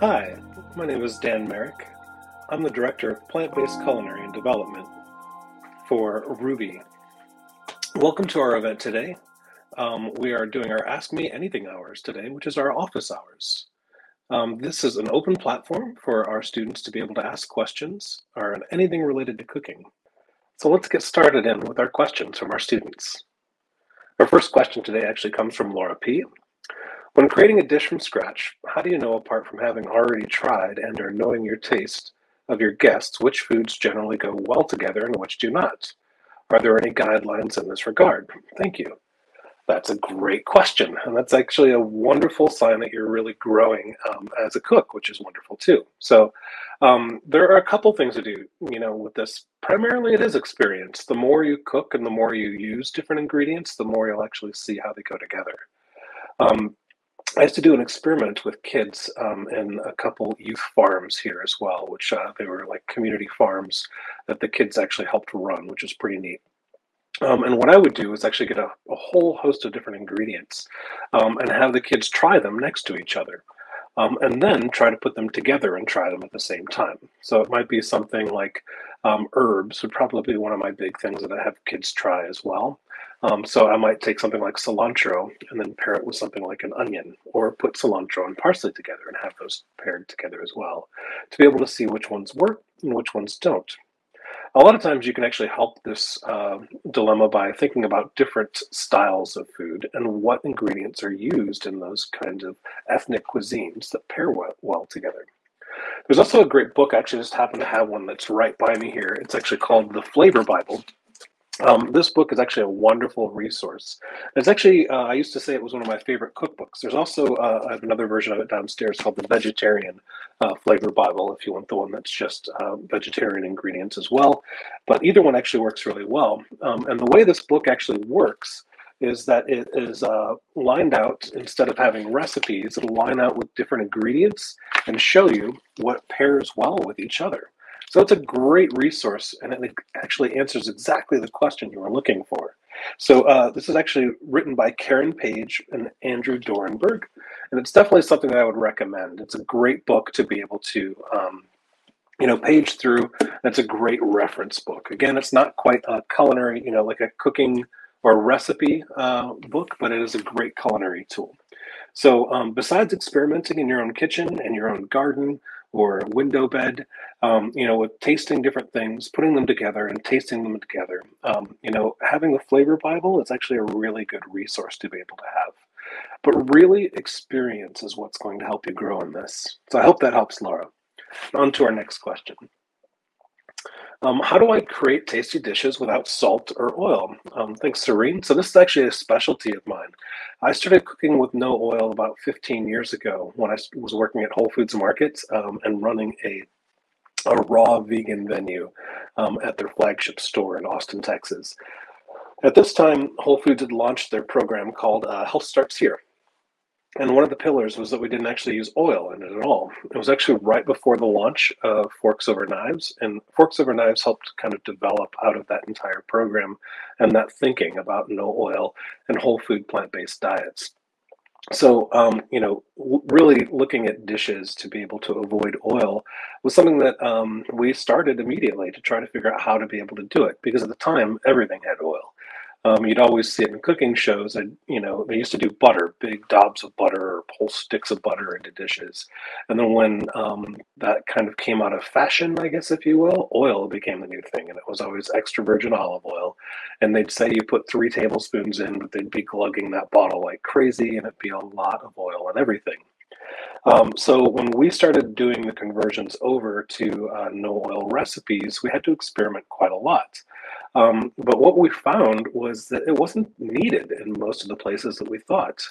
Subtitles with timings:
[0.00, 0.34] Hi,
[0.76, 1.86] my name is Dan Marek.
[2.48, 4.88] I'm the Director of Plant Based Culinary and Development
[5.86, 6.82] for Rouxbe.
[7.96, 9.18] Welcome to our event today.
[9.76, 13.66] Um, we are doing our Ask Me Anything hours today, which is our office hours.
[14.30, 18.22] Um, this is an open platform for our students to be able to ask questions
[18.36, 19.84] or anything related to cooking.
[20.56, 23.24] So let's get started in with our questions from our students.
[24.18, 26.24] Our first question today actually comes from Laura P.
[27.14, 30.78] When creating a dish from scratch, how do you know apart from having already tried
[30.78, 32.12] and or knowing your taste
[32.48, 35.92] of your guests which foods generally go well together and which do not?
[36.50, 38.28] Are there any guidelines in this regard?
[38.58, 38.96] Thank you.
[39.68, 40.96] That's a great question.
[41.04, 45.10] And that's actually a wonderful sign that you're really growing um, as a cook, which
[45.10, 45.84] is wonderful too.
[46.00, 46.32] So
[46.80, 49.44] um, there are a couple things to do, you know, with this.
[49.60, 51.04] Primarily, it is experience.
[51.04, 54.54] The more you cook and the more you use different ingredients, the more you'll actually
[54.54, 55.56] see how they go together.
[56.40, 56.74] Um,
[57.38, 61.40] I used to do an experiment with kids um, in a couple youth farms here
[61.44, 63.86] as well, which uh, they were like community farms
[64.26, 66.40] that the kids actually helped run, which was pretty neat.
[67.20, 70.00] Um, and what I would do is actually get a, a whole host of different
[70.00, 70.66] ingredients
[71.12, 73.44] um, and have the kids try them next to each other.
[73.96, 76.96] Um, and then try to put them together and try them at the same time.
[77.22, 78.62] So it might be something like
[79.04, 82.26] um, herbs would probably be one of my big things that I have kids try
[82.26, 82.80] as well.
[83.22, 86.62] Um, so I might take something like cilantro and then pair it with something like
[86.62, 90.88] an onion, or put cilantro and parsley together and have those paired together as well,
[91.30, 93.70] to be able to see which ones work and which ones don't.
[94.56, 96.58] A lot of times you can actually help this uh,
[96.90, 102.06] dilemma by thinking about different styles of food and what ingredients are used in those
[102.06, 102.56] kinds of
[102.88, 105.24] ethnic cuisines that pair well, well together.
[106.08, 106.94] There's also a great book.
[106.94, 109.16] I actually just happen to have one that's right by me here.
[109.20, 110.82] It's actually called The Flavor Bible
[111.62, 113.98] um, this book is actually a wonderful resource.
[114.36, 116.80] It's actually, uh, I used to say it was one of my favorite cookbooks.
[116.82, 120.00] There's also, uh, I have another version of it downstairs called the Vegetarian
[120.40, 124.42] uh, Flavor Bible, if you want the one that's just uh, vegetarian ingredients as well.
[124.86, 126.42] But either one actually works really well.
[126.62, 128.64] Um, and the way this book actually works
[129.00, 133.54] is that it is uh, lined out, instead of having recipes, it'll line out with
[133.54, 134.56] different ingredients
[134.86, 137.50] and show you what pairs well with each other.
[137.90, 142.22] So it's a great resource and it actually answers exactly the question you were looking
[142.22, 142.54] for.
[142.98, 147.02] So uh, this is actually written by Karen Page and Andrew Dornenburg,
[147.50, 149.20] and it's definitely something that I would recommend.
[149.20, 151.42] It's a great book to be able to, um,
[152.20, 153.10] you know, page through.
[153.42, 154.92] It's a great reference book.
[154.92, 157.64] Again, it's not quite a culinary, you know, like a cooking
[158.04, 161.36] or recipe uh, book, but it is a great culinary tool.
[161.92, 165.40] So um, besides experimenting in your own kitchen and your own garden,
[165.72, 166.86] or window bed,
[167.22, 171.02] um, you know, with tasting different things, putting them together and tasting them together.
[171.22, 174.98] Um, you know, having the flavor Bible is actually a really good resource to be
[174.98, 175.54] able to have.
[176.22, 179.58] But really, experience is what's going to help you grow in this.
[179.70, 180.66] So I hope that helps, Laura.
[181.34, 182.36] On to our next question.
[184.02, 187.14] Um, how do I create tasty dishes without salt or oil?
[187.34, 188.22] Um, thanks, Serene.
[188.22, 189.90] So this is actually a specialty of mine.
[190.42, 194.32] I started cooking with no oil about 15 years ago when I was working at
[194.32, 196.42] Whole Foods Markets um, and running a
[197.26, 198.70] a raw vegan venue
[199.18, 201.54] um, at their flagship store in Austin, Texas.
[202.42, 206.00] At this time, Whole Foods had launched their program called uh, Health Starts Here.
[206.98, 209.44] And one of the pillars was that we didn't actually use oil in it at
[209.44, 209.70] all.
[209.84, 214.02] It was actually right before the launch of Forks Over Knives, and Forks Over Knives
[214.02, 216.56] helped kind of develop out of that entire program
[216.98, 218.74] and that thinking about no oil
[219.08, 220.72] and whole food plant based diets.
[221.52, 226.04] So, um, you know, really looking at dishes to be able to avoid oil
[226.42, 229.78] was something that um, we started immediately to try to figure out how to be
[229.78, 232.09] able to do it because at the time everything had oil.
[232.64, 234.36] Um, you'd always see it in cooking shows.
[234.36, 237.90] And you know, they used to do butter, big dobs of butter or whole sticks
[237.90, 239.06] of butter into dishes.
[239.48, 242.98] And then when um, that kind of came out of fashion, I guess if you
[242.98, 246.36] will, oil became the new thing, and it was always extra virgin olive oil.
[246.80, 250.42] And they'd say you put three tablespoons in, but they'd be glugging that bottle like
[250.42, 252.76] crazy, and it'd be a lot of oil and everything.
[253.66, 258.70] Um, so when we started doing the conversions over to uh, no oil recipes, we
[258.72, 260.20] had to experiment quite a lot.
[260.74, 264.96] Um, but what we found was that it wasn't needed in most of the places
[264.96, 265.62] that we thought.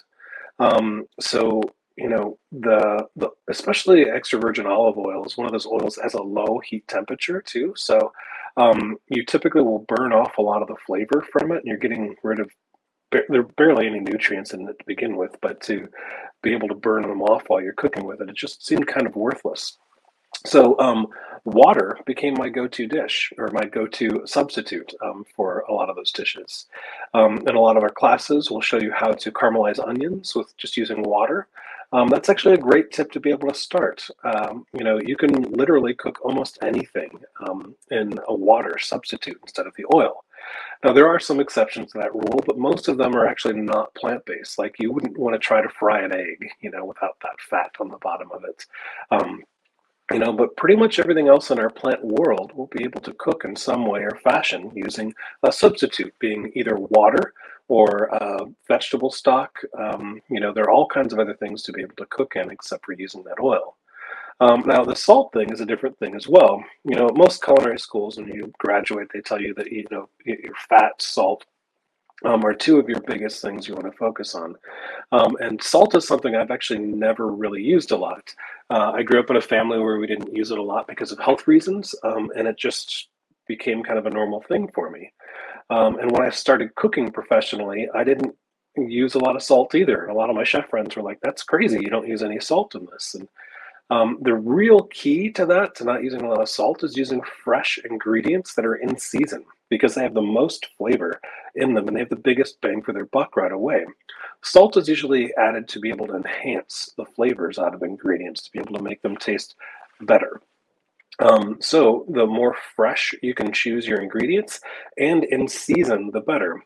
[0.59, 1.61] Um, so
[1.97, 6.03] you know the the especially extra virgin olive oil is one of those oils that
[6.03, 7.73] has a low heat temperature too.
[7.75, 8.11] So
[8.57, 11.77] um, you typically will burn off a lot of the flavor from it, and you're
[11.77, 12.49] getting rid of
[13.11, 15.87] there are barely any nutrients in it to begin with, but to
[16.43, 19.07] be able to burn them off while you're cooking with it, it just seemed kind
[19.07, 19.77] of worthless.
[20.45, 21.07] So um,
[21.45, 26.11] water became my go-to dish or my go-to substitute um, for a lot of those
[26.11, 26.67] dishes.
[27.13, 30.55] Um, in a lot of our classes, we'll show you how to caramelize onions with
[30.57, 31.47] just using water.
[31.91, 34.07] Um, that's actually a great tip to be able to start.
[34.23, 39.65] Um, you know, you can literally cook almost anything um, in a water substitute instead
[39.65, 40.23] of the oil.
[40.83, 43.93] Now, there are some exceptions to that rule, but most of them are actually not
[43.95, 44.57] plant based.
[44.57, 47.71] Like you wouldn't want to try to fry an egg, you know, without that fat
[47.79, 48.65] on the bottom of it.
[50.11, 53.13] You know, but pretty much everything else in our plant world will be able to
[53.13, 55.13] cook in some way or fashion using
[55.43, 57.33] a substitute, being either water
[57.67, 59.55] or uh, vegetable stock.
[59.77, 62.33] Um, you know, there are all kinds of other things to be able to cook
[62.35, 63.77] in except for using that oil.
[64.41, 66.63] Um, now, the salt thing is a different thing as well.
[66.85, 70.55] You know, most culinary schools, when you graduate, they tell you that you know your
[70.69, 71.45] fat, salt,
[72.25, 74.55] um, are two of your biggest things you want to focus on.
[75.11, 78.33] Um, and salt is something I've actually never really used a lot.
[78.69, 81.11] Uh, I grew up in a family where we didn't use it a lot because
[81.11, 83.07] of health reasons, um, and it just
[83.47, 85.11] became kind of a normal thing for me.
[85.69, 88.35] Um, and when I started cooking professionally, I didn't
[88.75, 90.05] use a lot of salt either.
[90.05, 91.79] A lot of my chef friends were like, "That's crazy!
[91.81, 93.27] You don't use any salt in this." And
[93.89, 97.21] um, the real key to that, to not using a lot of salt, is using
[97.43, 101.19] fresh ingredients that are in season because they have the most flavor
[101.55, 103.85] in them and they have the biggest bang for their buck right away.
[104.43, 108.51] Salt is usually added to be able to enhance the flavors out of ingredients, to
[108.51, 109.55] be able to make them taste
[110.01, 110.41] better.
[111.19, 114.61] Um, so the more fresh you can choose your ingredients
[114.97, 116.63] and in season, the better.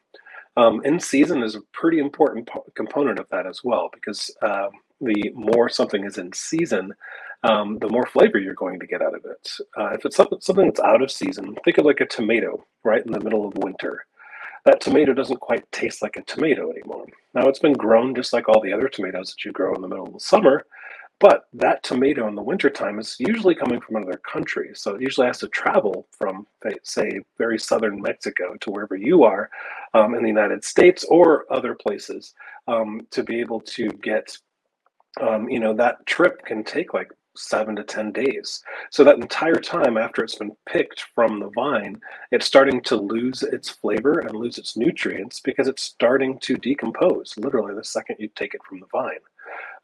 [0.56, 4.68] Um, in season is a pretty important po- component of that as well because uh,
[5.04, 6.94] the more something is in season,
[7.44, 9.50] um, the more flavor you're going to get out of it.
[9.78, 13.06] Uh, if it's something, something that's out of season, think of like a tomato right
[13.06, 14.06] in the middle of winter.
[14.66, 17.06] That tomato doesn't quite taste like a tomato anymore.
[17.34, 19.90] Now it's been grown just like all the other tomatoes that you grow in the
[19.90, 20.66] middle of the summer,
[21.20, 24.72] but that tomato in the wintertime is usually coming from another country.
[24.74, 26.48] So it usually has to travel from,
[26.84, 29.50] say, very southern Mexico to wherever you are
[29.94, 32.34] um, in the United States or other places
[32.68, 34.38] um, to be able to get,
[35.22, 38.62] um, you know, that trip can take like seven to 10 days.
[38.92, 42.00] So that entire time after it's been picked from the vine,
[42.32, 47.34] it's starting to lose its flavor and lose its nutrients because it's starting to decompose
[47.38, 49.20] literally the second you take it from the vine.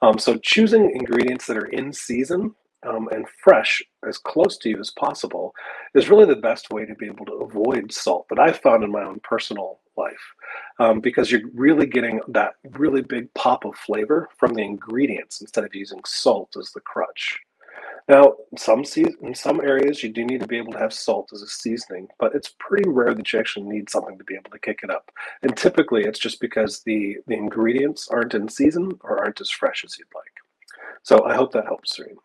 [0.02, 2.56] Um, so choosing ingredients that are in season
[2.88, 5.54] um, and fresh as close to you as possible
[5.94, 8.92] is really the best way to be able to avoid salt that I've found in
[8.92, 10.26] my own personal life
[10.80, 15.66] um, because you're really getting that really big pop of flavor from the ingredients instead
[15.66, 17.40] of using salt as the crutch.
[18.10, 21.30] Now, some se- in some areas, you do need to be able to have salt
[21.32, 24.50] as a seasoning, but it's pretty rare that you actually need something to be able
[24.50, 25.12] to kick it up.
[25.44, 29.84] And typically, it's just because the the ingredients aren't in season or aren't as fresh
[29.86, 30.36] as you'd like.
[31.04, 32.18] So I hope that helps, Serene.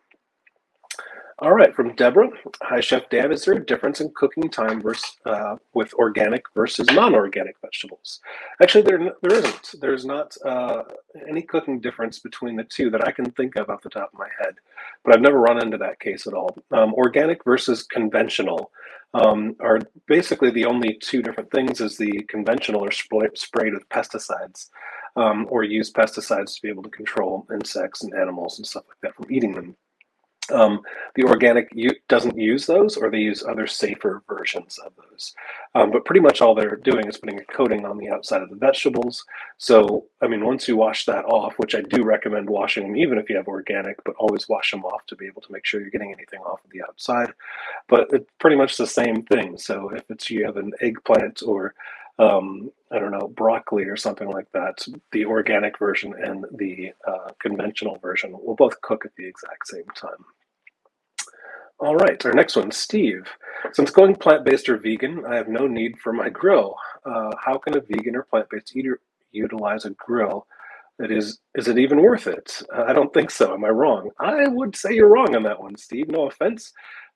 [1.39, 2.29] All right, from Deborah.
[2.61, 3.33] Hi, Chef Dan.
[3.33, 8.21] Is there a difference in cooking time versus uh, with organic versus non-organic vegetables?
[8.61, 9.75] Actually, there there isn't.
[9.81, 10.83] There's not uh,
[11.27, 14.19] any cooking difference between the two that I can think of off the top of
[14.19, 14.55] my head,
[15.03, 16.57] but I've never run into that case at all.
[16.71, 18.71] Um, organic versus conventional
[19.13, 21.81] um, are basically the only two different things.
[21.81, 24.69] Is the conventional are sprayed with pesticides
[25.17, 29.01] um, or use pesticides to be able to control insects and animals and stuff like
[29.01, 29.75] that from eating them
[30.51, 30.81] um,
[31.15, 35.33] the organic u- doesn't use those, or they use other safer versions of those.
[35.73, 38.49] Um, but pretty much all they're doing is putting a coating on the outside of
[38.49, 39.25] the vegetables.
[39.57, 43.17] So, I mean, once you wash that off, which I do recommend washing them, even
[43.17, 45.81] if you have organic, but always wash them off to be able to make sure
[45.81, 47.33] you're getting anything off of the outside.
[47.87, 49.57] But it's pretty much the same thing.
[49.57, 51.73] So, if it's you have an eggplant or
[52.19, 57.31] um, I don't know, broccoli or something like that, the organic version and the uh,
[57.39, 60.23] conventional version will both cook at the exact same time.
[61.77, 63.27] All right, our next one, Steve.
[63.73, 66.77] Since going plant-based or vegan, I have no need for my grill.
[67.05, 70.47] Uh, how can a vegan or plant-based eater utilize a grill?
[70.99, 72.61] That is, is it even worth it?
[72.73, 73.53] I don't think so.
[73.53, 74.11] Am I wrong?
[74.17, 76.07] I would say you're wrong on that one, Steve.
[76.07, 76.71] No offense.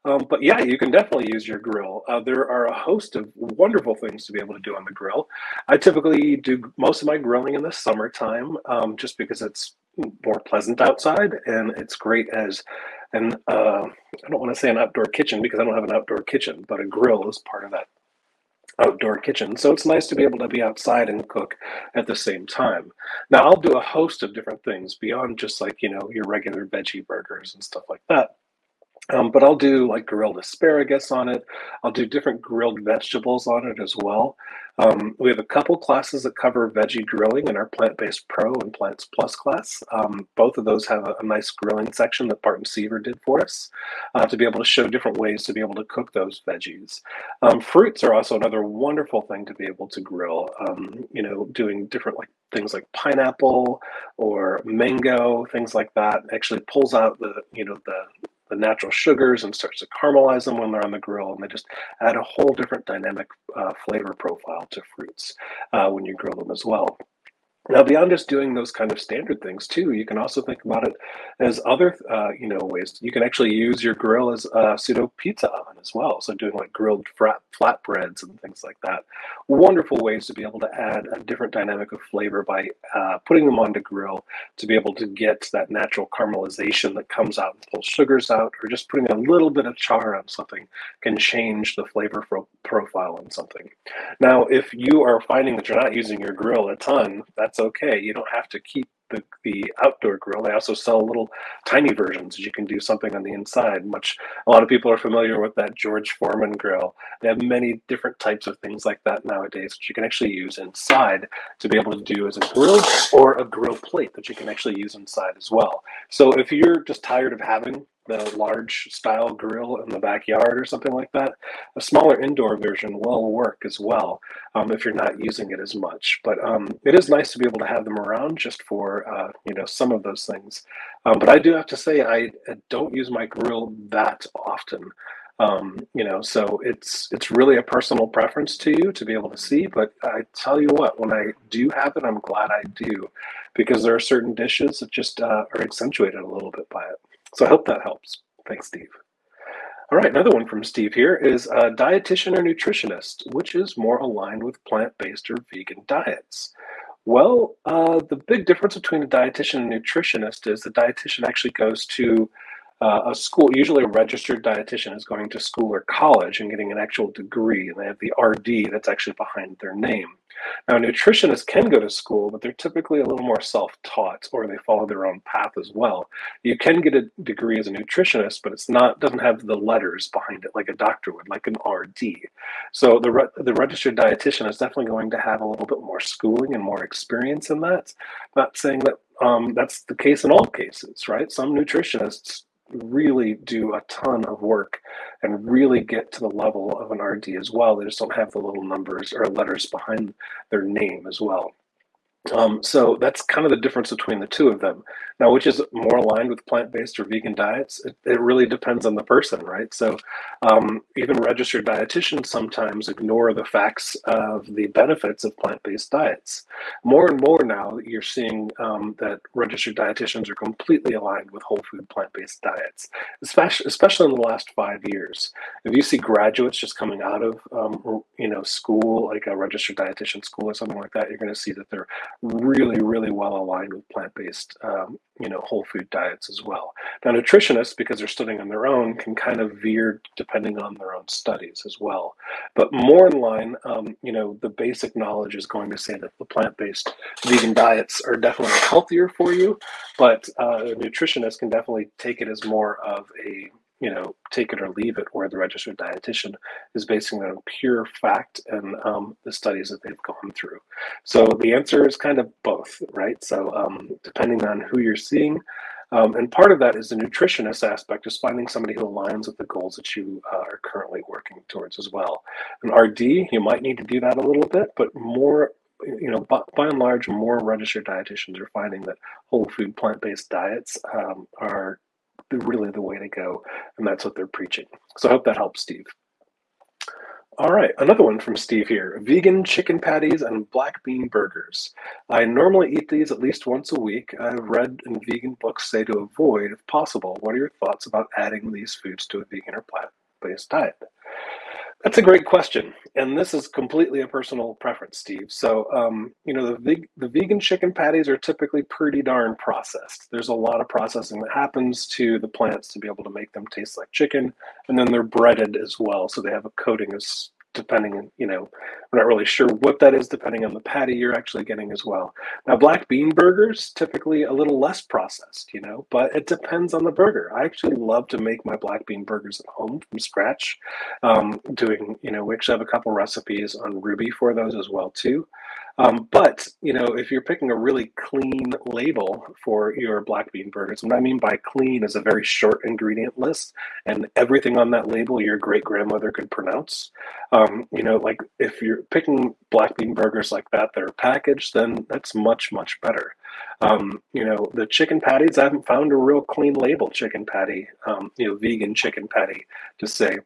[0.05, 2.03] Um, but yeah, you can definitely use your grill.
[2.07, 4.93] Uh, there are a host of wonderful things to be able to do on the
[4.93, 5.27] grill.
[5.67, 9.75] I typically do most of my grilling in the summertime um, just because it's
[10.25, 12.63] more pleasant outside and it's great as
[13.11, 15.95] an, uh, I don't want to say an outdoor kitchen because I don't have an
[15.95, 17.87] outdoor kitchen, but a grill is part of that
[18.79, 19.57] outdoor kitchen.
[19.57, 21.55] So it's nice to be able to be outside and cook
[21.95, 22.91] at the same time.
[23.29, 26.65] Now, I'll do a host of different things beyond just like, you know, your regular
[26.67, 28.29] veggie burgers and stuff like that.
[29.11, 31.45] Um, but I'll do like grilled asparagus on it.
[31.83, 34.37] I'll do different grilled vegetables on it as well.
[34.79, 38.71] Um, we have a couple classes that cover veggie grilling in our plant-based pro and
[38.71, 39.83] plants plus class.
[39.91, 43.41] Um, both of those have a, a, nice grilling section that Barton Seaver did for
[43.41, 43.69] us
[44.15, 47.01] uh, to be able to show different ways to be able to cook those veggies.
[47.41, 50.49] Um, fruits are also another wonderful thing to be able to grill.
[50.65, 53.81] Um, you know, doing different like things like pineapple
[54.15, 59.43] or mango, things like that actually pulls out the you know the the natural sugars
[59.43, 61.33] and starts to caramelize them when they're on the grill.
[61.33, 61.67] And they just
[62.01, 65.35] add a whole different dynamic uh, flavor profile to fruits
[65.73, 66.97] uh, when you grill them as well.
[67.69, 70.87] Now, beyond just doing those kind of standard things too, you can also think about
[70.87, 70.95] it
[71.39, 72.97] as other, uh, you know, ways.
[72.99, 76.19] You can actually use your grill as a pseudo pizza oven as well.
[76.19, 79.03] So doing like grilled flat flatbreads and things like that.
[79.47, 83.45] Wonderful ways to be able to add a different dynamic of flavor by uh, putting
[83.45, 84.25] them on the grill
[84.57, 88.53] to be able to get that natural caramelization that comes out and pulls sugars out,
[88.63, 90.67] or just putting a little bit of char on something
[91.01, 92.25] can change the flavor
[92.63, 93.69] profile on something.
[94.19, 97.99] Now, if you are finding that you're not using your grill a ton, that's okay.
[97.99, 100.43] You don't have to keep the, the outdoor grill.
[100.43, 101.29] They also sell little
[101.65, 103.85] tiny versions you can do something on the inside.
[103.85, 106.95] Much a lot of people are familiar with that George Foreman grill.
[107.21, 110.57] They have many different types of things like that nowadays, which you can actually use
[110.57, 111.27] inside
[111.59, 114.49] to be able to do as a grill or a grill plate that you can
[114.49, 115.83] actually use inside as well.
[116.09, 120.65] So if you're just tired of having the large style grill in the backyard or
[120.65, 121.33] something like that,
[121.77, 124.19] a smaller indoor version will work as well
[124.55, 126.19] um, if you're not using it as much.
[126.23, 129.31] But um, it is nice to be able to have them around just for uh,
[129.45, 130.63] you know some of those things.
[131.05, 134.83] Um, but I do have to say I, I don't use my grill that often.
[135.39, 139.29] Um, you know, so it's it's really a personal preference to you to be able
[139.29, 139.67] to see.
[139.67, 143.09] But I tell you what, when I do have it, I'm glad I do,
[143.55, 146.99] because there are certain dishes that just uh, are accentuated a little bit by it.
[147.35, 148.21] So I hope that helps.
[148.47, 148.89] Thanks, Steve.
[149.91, 153.97] All right, another one from Steve here is a dietitian or nutritionist, which is more
[153.97, 156.53] aligned with plant-based or vegan diets.
[157.05, 161.87] Well, uh, the big difference between a dietitian and nutritionist is the dietitian actually goes
[161.87, 162.29] to
[162.81, 166.71] uh, a school, usually a registered dietitian is going to school or college and getting
[166.71, 170.07] an actual degree, and they have the RD that's actually behind their name.
[170.67, 174.47] Now, nutritionists can go to school, but they're typically a little more self taught or
[174.47, 176.09] they follow their own path as well.
[176.43, 180.07] You can get a degree as a nutritionist, but it's not doesn't have the letters
[180.07, 182.29] behind it like a doctor would, like an RD.
[182.71, 185.99] So the, re- the registered dietitian is definitely going to have a little bit more
[185.99, 187.93] schooling and more experience in that.
[188.35, 191.31] Not saying that um, that's the case in all cases, right?
[191.31, 194.81] Some nutritionists really do a ton of work
[195.23, 197.75] and really get to the level of an RD as well.
[197.75, 200.13] They just don't have the little numbers or letters behind
[200.51, 201.53] their name as well.
[202.33, 204.83] Um, so that's kind of the difference between the two of them.
[205.19, 207.83] Now, which is more aligned with plant-based or vegan diets?
[207.83, 209.73] It, it really depends on the person, right?
[209.73, 209.97] So
[210.41, 216.45] um, even registered dietitians sometimes ignore the facts of the benefits of plant-based diets.
[216.85, 221.63] More and more now, you're seeing um, that registered dietitians are completely aligned with whole
[221.69, 222.89] food plant-based diets,
[223.21, 225.33] especially especially in the last five years.
[225.65, 229.75] If you see graduates just coming out of um, you know school, like a registered
[229.75, 231.87] dietitian school or something like that, you're going to see that they're
[232.21, 236.73] really, really well aligned with plant-based, um, you know, whole food diets as well.
[237.03, 240.95] Now, nutritionists, because they're studying on their own, can kind of veer depending on their
[240.95, 242.15] own studies as well.
[242.55, 246.11] But more in line, um, you know, the basic knowledge is going to say that
[246.19, 246.93] the plant-based
[247.25, 249.57] vegan diets are definitely healthier for you,
[249.97, 253.49] but uh, a nutritionist can definitely take it as more of a
[253.79, 256.33] you know, take it or leave it, where the registered dietitian
[256.75, 260.59] is basing it on pure fact and um, the studies that they've gone through.
[261.03, 263.21] So the answer is kind of both, right?
[263.23, 265.39] So um, depending on who you're seeing,
[265.91, 269.37] um, and part of that is the nutritionist aspect, is finding somebody who aligns with
[269.37, 272.23] the goals that you uh, are currently working towards as well.
[272.63, 275.51] An RD, you might need to do that a little bit, but more
[275.83, 280.01] you know, by, by, and large, more registered dietitians are finding that whole food plant
[280.01, 281.79] based diets um, are
[282.37, 283.43] really the way to go,
[283.77, 284.65] and that's what they're preaching.
[284.97, 285.85] So I hope that helps, Steve.
[287.37, 288.99] All right, another one from Steve here.
[289.01, 291.73] Vegan chicken patties and black bean burgers.
[292.09, 294.13] I normally eat these at least once a week.
[294.19, 297.17] I've read in vegan books say to avoid if possible.
[297.21, 300.75] What are your thoughts about adding these foods to a vegan or plant-based diet?
[301.83, 305.27] That's a great question, and this is completely a personal preference, Steve.
[305.29, 310.07] So, um, you know, the the vegan chicken patties are typically pretty darn processed.
[310.11, 313.31] There's a lot of processing that happens to the plants to be able to make
[313.31, 314.33] them taste like chicken,
[314.67, 317.01] and then they're breaded as well, so they have a coating of
[317.53, 318.49] depending, on, you know,
[318.91, 321.85] I'm not really sure what that is depending on the patty you're actually getting as
[321.85, 322.13] well.
[322.47, 326.83] Now, black bean burgers typically a little less processed, you know, but it depends on
[326.83, 327.31] the burger.
[327.35, 330.57] I actually love to make my black bean burgers at home from scratch.
[331.03, 334.69] Um, doing, you know, we actually have a couple recipes on Rouxbe for those as
[334.69, 335.27] well too.
[335.79, 340.49] Um, but you know, if you're picking a really clean label for your black bean
[340.49, 343.53] burgers, what I mean by clean is a very short ingredient list,
[343.85, 346.91] and everything on that label your great grandmother could pronounce.
[347.31, 351.53] Um, you know, like if you're picking black bean burgers like that that are packaged,
[351.53, 353.15] then that's much much better.
[353.61, 357.69] Um, you know, the chicken patties, I haven't found a real clean label chicken patty,
[357.87, 359.45] um, you know, vegan chicken patty
[359.79, 360.17] to say.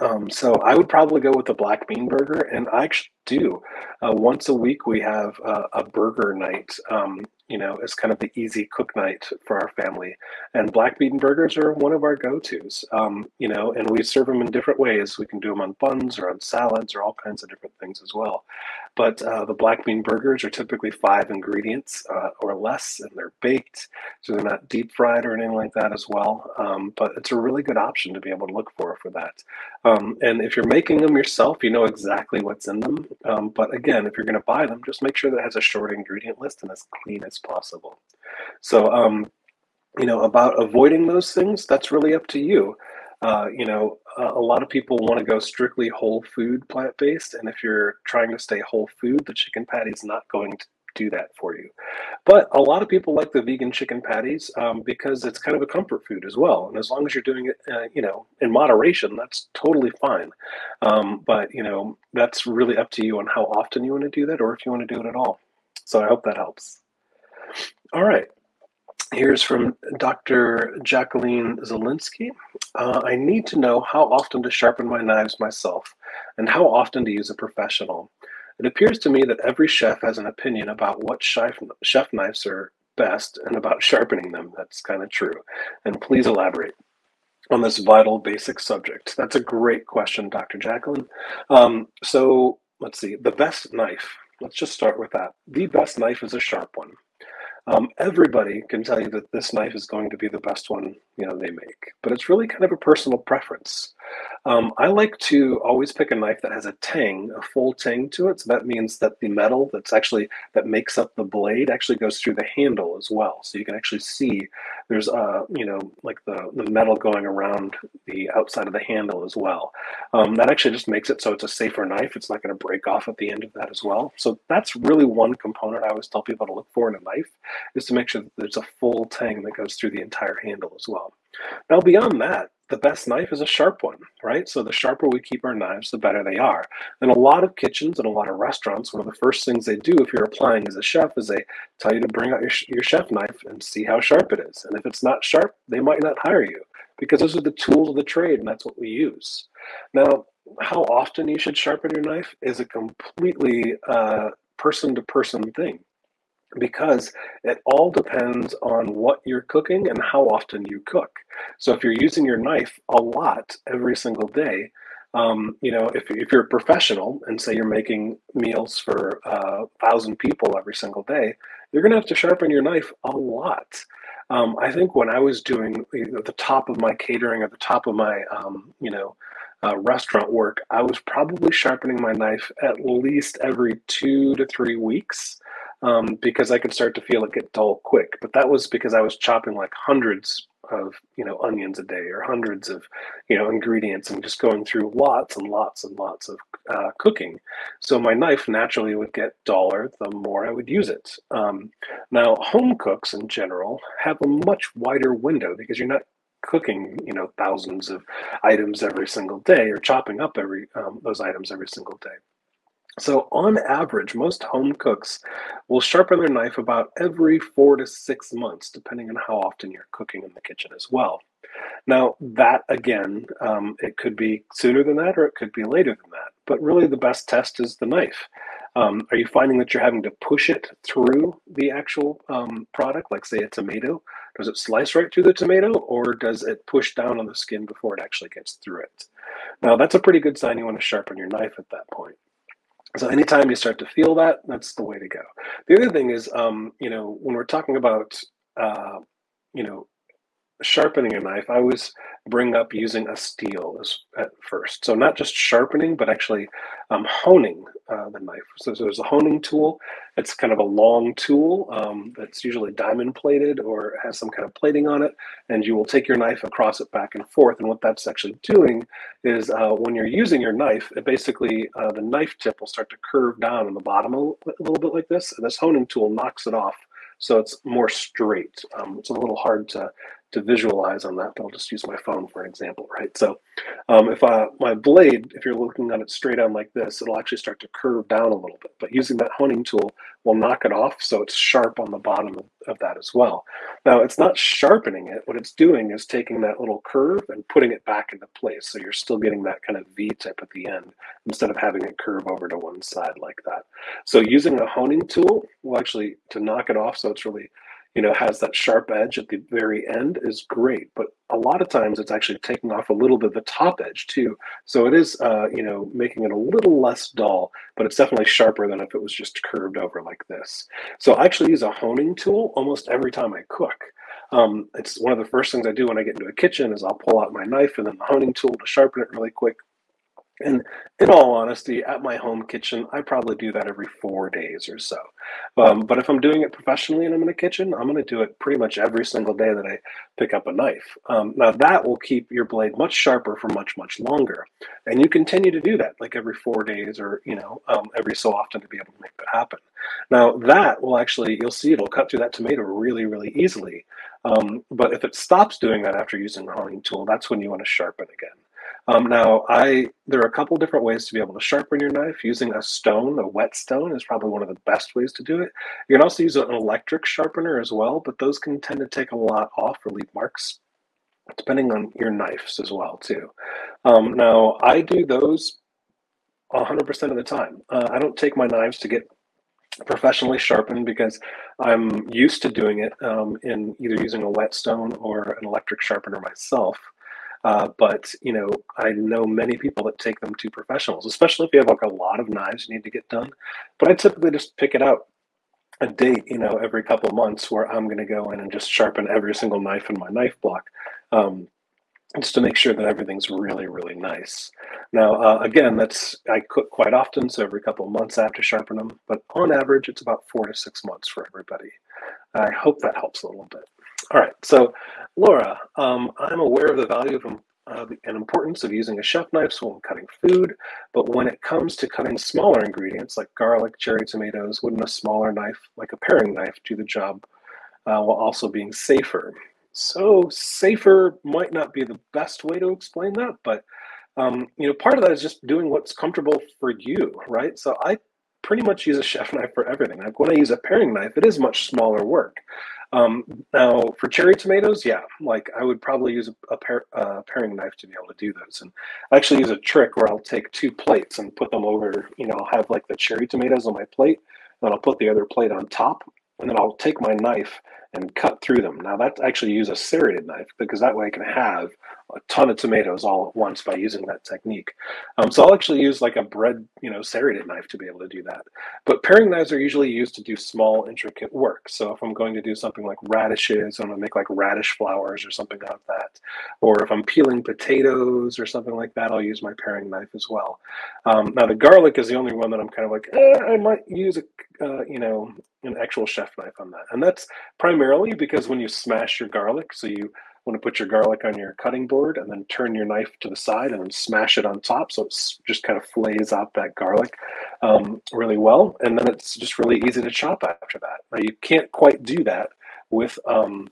[0.00, 3.62] Um, so I would probably go with the black bean burger, and I actually do.
[4.02, 5.38] Uh, once a week, we have
[5.72, 6.74] a burger night.
[6.90, 10.16] Um, you know, it's kind of the easy cook night for our family,
[10.54, 12.84] and black bean burgers are one of our go-tos.
[12.92, 15.16] Um, you know, and we serve them in different ways.
[15.18, 18.02] We can do them on buns or on salads or all kinds of different things
[18.02, 18.44] as well.
[18.96, 23.34] But uh, the black bean burgers are typically five ingredients uh, or less, and they're
[23.42, 23.88] baked,
[24.22, 26.50] so they're not deep fried or anything like that as well.
[26.58, 29.34] Um, but it's a really good option to be able to look for for that.
[29.84, 33.06] Um, and if you're making them yourself, you know exactly what's in them.
[33.24, 35.56] Um, but again, if you're going to buy them, just make sure that it has
[35.56, 37.98] a short ingredient list and as clean as possible.
[38.60, 39.30] So, um,
[39.98, 42.76] you know, about avoiding those things, that's really up to you.
[43.22, 47.34] Uh, you know, a lot of people want to go strictly whole food plant based,
[47.34, 50.66] and if you're trying to stay whole food, the chicken patty is not going to
[50.96, 51.68] do that for you.
[52.24, 55.62] But a lot of people like the vegan chicken patties um, because it's kind of
[55.62, 56.68] a comfort food as well.
[56.68, 60.30] And as long as you're doing it, uh, you know, in moderation, that's totally fine.
[60.82, 64.10] Um, but you know, that's really up to you on how often you want to
[64.10, 65.40] do that, or if you want to do it at all.
[65.84, 66.80] So I hope that helps.
[67.92, 68.26] All right.
[69.12, 70.78] Here's from Dr.
[70.82, 72.30] Jacqueline Zelinsky.
[72.74, 75.94] Uh, I need to know how often to sharpen my knives myself
[76.38, 78.10] and how often to use a professional.
[78.58, 82.46] It appears to me that every chef has an opinion about what chef, chef knives
[82.46, 84.52] are best and about sharpening them.
[84.56, 85.34] That's kind of true.
[85.84, 86.74] And please elaborate
[87.50, 89.14] on this vital basic subject.
[89.16, 90.58] That's a great question, Dr.
[90.58, 91.06] Jacqueline.
[91.50, 94.08] Um, so let's see, the best knife.
[94.40, 95.30] Let's just start with that.
[95.46, 96.90] The best knife is a sharp one.
[97.66, 100.94] Um, everybody can tell you that this knife is going to be the best one
[101.16, 103.94] you know they make, but it's really kind of a personal preference.
[104.44, 108.08] Um, I like to always pick a knife that has a tang, a full tang
[108.10, 108.40] to it.
[108.40, 112.20] So that means that the metal that's actually that makes up the blade actually goes
[112.20, 113.40] through the handle as well.
[113.42, 114.46] So you can actually see
[114.88, 119.24] there's uh you know like the the metal going around the outside of the handle
[119.24, 119.72] as well.
[120.12, 122.14] Um, that actually just makes it so it's a safer knife.
[122.14, 124.12] It's not going to break off at the end of that as well.
[124.16, 127.30] So that's really one component I always tell people to look for in a knife
[127.74, 130.72] is to make sure that there's a full tang that goes through the entire handle
[130.76, 131.05] as well.
[131.70, 134.48] Now, beyond that, the best knife is a sharp one, right?
[134.48, 136.64] So the sharper we keep our knives, the better they are.
[137.00, 139.64] And a lot of kitchens and a lot of restaurants, one of the first things
[139.64, 141.44] they do if you're applying as a chef is they
[141.78, 144.64] tell you to bring out your, your chef knife and see how sharp it is.
[144.64, 146.62] And if it's not sharp, they might not hire you
[146.98, 149.46] because those are the tools of the trade and that's what we use.
[149.94, 150.24] Now,
[150.60, 153.74] how often you should sharpen your knife is a completely
[154.58, 155.80] person to person thing
[156.58, 157.12] because
[157.44, 161.10] it all depends on what you're cooking and how often you cook.
[161.58, 164.70] So if you're using your knife a lot every single day,
[165.14, 169.28] um, you know, if, if you're a professional and say you're making meals for a
[169.28, 171.34] uh, thousand people every single day,
[171.72, 173.82] you're going to have to sharpen your knife a lot.
[174.28, 177.86] Um, I think when I was doing the top of my catering at the top
[177.86, 179.16] of my, um, you know,
[179.62, 184.76] uh, restaurant work, I was probably sharpening my knife at least every two to three
[184.76, 185.38] weeks
[185.82, 188.14] um, because I could start to feel it get dull quick.
[188.20, 192.08] But that was because I was chopping like hundreds of you know onions a day
[192.10, 192.84] or hundreds of
[193.28, 196.38] you know ingredients and just going through lots and lots and lots of
[196.70, 197.38] uh, cooking.
[197.80, 201.12] So my knife naturally would get duller the more I would use it.
[201.30, 201.70] Um,
[202.10, 206.02] now home cooks in general have a much wider window because you're not
[206.42, 208.04] cooking you know thousands of
[208.44, 212.10] items every single day or chopping up every um, those items every single day
[212.98, 215.20] so, on average, most home cooks
[215.68, 219.88] will sharpen their knife about every four to six months, depending on how often you're
[219.92, 221.20] cooking in the kitchen as well.
[221.86, 225.90] Now, that again, um, it could be sooner than that or it could be later
[225.90, 226.32] than that.
[226.46, 228.28] But really, the best test is the knife.
[228.74, 233.10] Um, are you finding that you're having to push it through the actual um, product,
[233.10, 234.02] like, say, a tomato?
[234.36, 237.64] Does it slice right through the tomato or does it push down on the skin
[237.64, 239.04] before it actually gets through it?
[239.62, 242.16] Now, that's a pretty good sign you want to sharpen your knife at that point.
[242.98, 245.20] So anytime you start to feel that, that's the way to go.
[245.68, 248.18] The other thing is, um, you know, when we're talking about,
[248.60, 249.00] uh,
[249.54, 249.86] you know,
[250.62, 251.92] sharpening a knife, I always
[252.28, 254.84] bring up using a steel as, at first.
[254.84, 256.48] So not just sharpening, but actually
[256.90, 258.42] um, honing uh, the knife.
[258.58, 259.80] So, so, there's a honing tool.
[260.16, 264.44] It's kind of a long tool um, that's usually diamond plated or has some kind
[264.44, 265.14] of plating on it.
[265.48, 267.58] And you will take your knife across it back and forth.
[267.60, 268.86] And what that's actually doing
[269.22, 272.90] is uh, when you're using your knife, it basically uh, the knife tip will start
[272.90, 275.32] to curve down on the bottom a, a little bit like this.
[275.36, 276.76] And this honing tool knocks it off
[277.18, 278.62] so it's more straight.
[278.78, 279.90] Um, it's a little hard to
[280.32, 283.16] to visualize on that, but I'll just use my phone for an example, right?
[283.16, 283.38] So
[283.88, 287.18] um, if I, my blade, if you're looking at it straight on like this, it'll
[287.18, 289.92] actually start to curve down a little bit, but using that honing tool
[290.24, 293.44] will knock it off so it's sharp on the bottom of, of that as well.
[293.84, 297.70] Now it's not sharpening it, what it's doing is taking that little curve and putting
[297.72, 298.68] it back into place.
[298.68, 300.92] So you're still getting that kind of V-tip at the end
[301.26, 303.62] instead of having it curve over to one side like that.
[304.04, 307.48] So using a honing tool will actually, to knock it off so it's really
[307.96, 310.90] you know, has that sharp edge at the very end is great.
[310.94, 313.80] But a lot of times it's actually taking off a little bit of the top
[313.82, 314.36] edge too.
[314.66, 318.26] So it is, uh, you know, making it a little less dull, but it's definitely
[318.26, 320.68] sharper than if it was just curved over like this.
[320.98, 323.82] So I actually use a honing tool almost every time I cook.
[324.30, 326.74] Um, it's one of the first things I do when I get into a kitchen
[326.74, 329.30] is I'll pull out my knife and then the honing tool to sharpen it really
[329.30, 329.56] quick.
[330.40, 330.64] And
[330.98, 334.78] in all honesty, at my home kitchen, I probably do that every four days or
[334.78, 334.98] so.
[335.56, 338.02] Um, but if I'm doing it professionally and I'm in a kitchen, I'm going to
[338.02, 339.78] do it pretty much every single day that I
[340.18, 340.96] pick up a knife.
[341.08, 344.46] Um, now, that will keep your blade much sharper for much, much longer.
[344.84, 348.14] And you continue to do that like every four days or, you know, um, every
[348.14, 349.58] so often to be able to make that happen.
[350.10, 353.86] Now, that will actually, you'll see it'll cut through that tomato really, really easily.
[354.26, 357.48] Um, but if it stops doing that after using the honing tool, that's when you
[357.48, 358.36] want to sharpen again.
[358.88, 361.90] Um, now, I there are a couple different ways to be able to sharpen your
[361.90, 362.22] knife.
[362.22, 365.50] Using a stone, a whetstone, is probably one of the best ways to do it.
[365.88, 369.12] You can also use an electric sharpener as well, but those can tend to take
[369.12, 370.60] a lot off or leave marks,
[371.36, 373.30] depending on your knives as well too.
[373.84, 375.58] Um, now, I do those
[376.52, 377.62] 100% of the time.
[377.68, 379.08] Uh, I don't take my knives to get
[379.84, 381.18] professionally sharpened because
[381.58, 386.20] I'm used to doing it um, in either using a whetstone or an electric sharpener
[386.20, 386.78] myself.
[387.46, 391.50] Uh, but you know, I know many people that take them to professionals, especially if
[391.52, 393.30] you have like a lot of knives you need to get done.
[393.78, 395.06] But I typically just pick it out
[395.80, 398.68] a date, you know, every couple months where I'm going to go in and just
[398.68, 400.64] sharpen every single knife in my knife block.
[401.12, 401.46] Um,
[402.18, 404.50] just to make sure that everything's really, really nice.
[404.92, 408.42] Now, uh, again, that's I cook quite often, so every couple months I have to
[408.42, 408.98] sharpen them.
[409.06, 411.70] But on average, it's about four to six months for everybody.
[412.34, 413.68] I hope that helps a little bit.
[414.12, 414.72] All right, so
[415.16, 417.26] Laura, um, I'm aware of the value of
[417.70, 420.54] uh, and importance of using a chef knife when cutting food,
[420.94, 425.32] but when it comes to cutting smaller ingredients like garlic, cherry tomatoes, wouldn't a smaller
[425.32, 427.24] knife, like a paring knife, do the job
[427.86, 429.34] uh, while also being safer?
[429.72, 433.64] So safer might not be the best way to explain that, but
[434.16, 437.58] um, you know, part of that is just doing what's comfortable for you, right?
[437.58, 437.98] So I
[438.42, 440.00] pretty much use a chef knife for everything.
[440.00, 442.38] Like when I use a paring knife, it is much smaller work.
[442.96, 447.20] Um, now, for cherry tomatoes, yeah, like I would probably use a, a pair, uh,
[447.26, 448.62] paring knife to be able to do those.
[448.62, 448.72] And
[449.12, 452.26] I actually use a trick where I'll take two plates and put them over, you
[452.26, 454.20] know, I'll have like the cherry tomatoes on my plate,
[454.62, 456.04] then I'll put the other plate on top,
[456.38, 457.60] and then I'll take my knife
[457.96, 458.80] and cut through them.
[458.80, 461.70] Now, that's actually use a serrated knife because that way I can have
[462.14, 464.70] a ton of tomatoes all at once by using that technique.
[465.18, 467.98] Um, so I'll actually use like a bread, you know, serrated knife to be able
[468.00, 468.42] to do that.
[468.84, 471.68] But paring knives are usually used to do small, intricate work.
[471.68, 474.76] So if I'm going to do something like radishes, I'm going to make like radish
[474.76, 476.20] flowers or something like that.
[476.60, 480.26] Or if I'm peeling potatoes or something like that, I'll use my paring knife as
[480.30, 480.60] well.
[481.06, 483.56] Um, now the garlic is the only one that I'm kind of like, eh, I
[483.56, 484.22] might use a,
[484.64, 485.34] uh, you know,
[485.66, 486.84] an actual chef knife on that.
[486.92, 487.26] And that's
[487.58, 487.85] primarily
[488.16, 490.12] because when you smash your garlic, so you
[490.44, 493.28] want to put your garlic on your cutting board and then turn your knife to
[493.28, 494.92] the side and then smash it on top.
[494.92, 497.16] So it's just kind of flays out that garlic
[497.62, 498.76] um, really well.
[498.80, 501.00] And then it's just really easy to chop after that.
[501.12, 502.50] Now you can't quite do that
[502.90, 503.68] with um,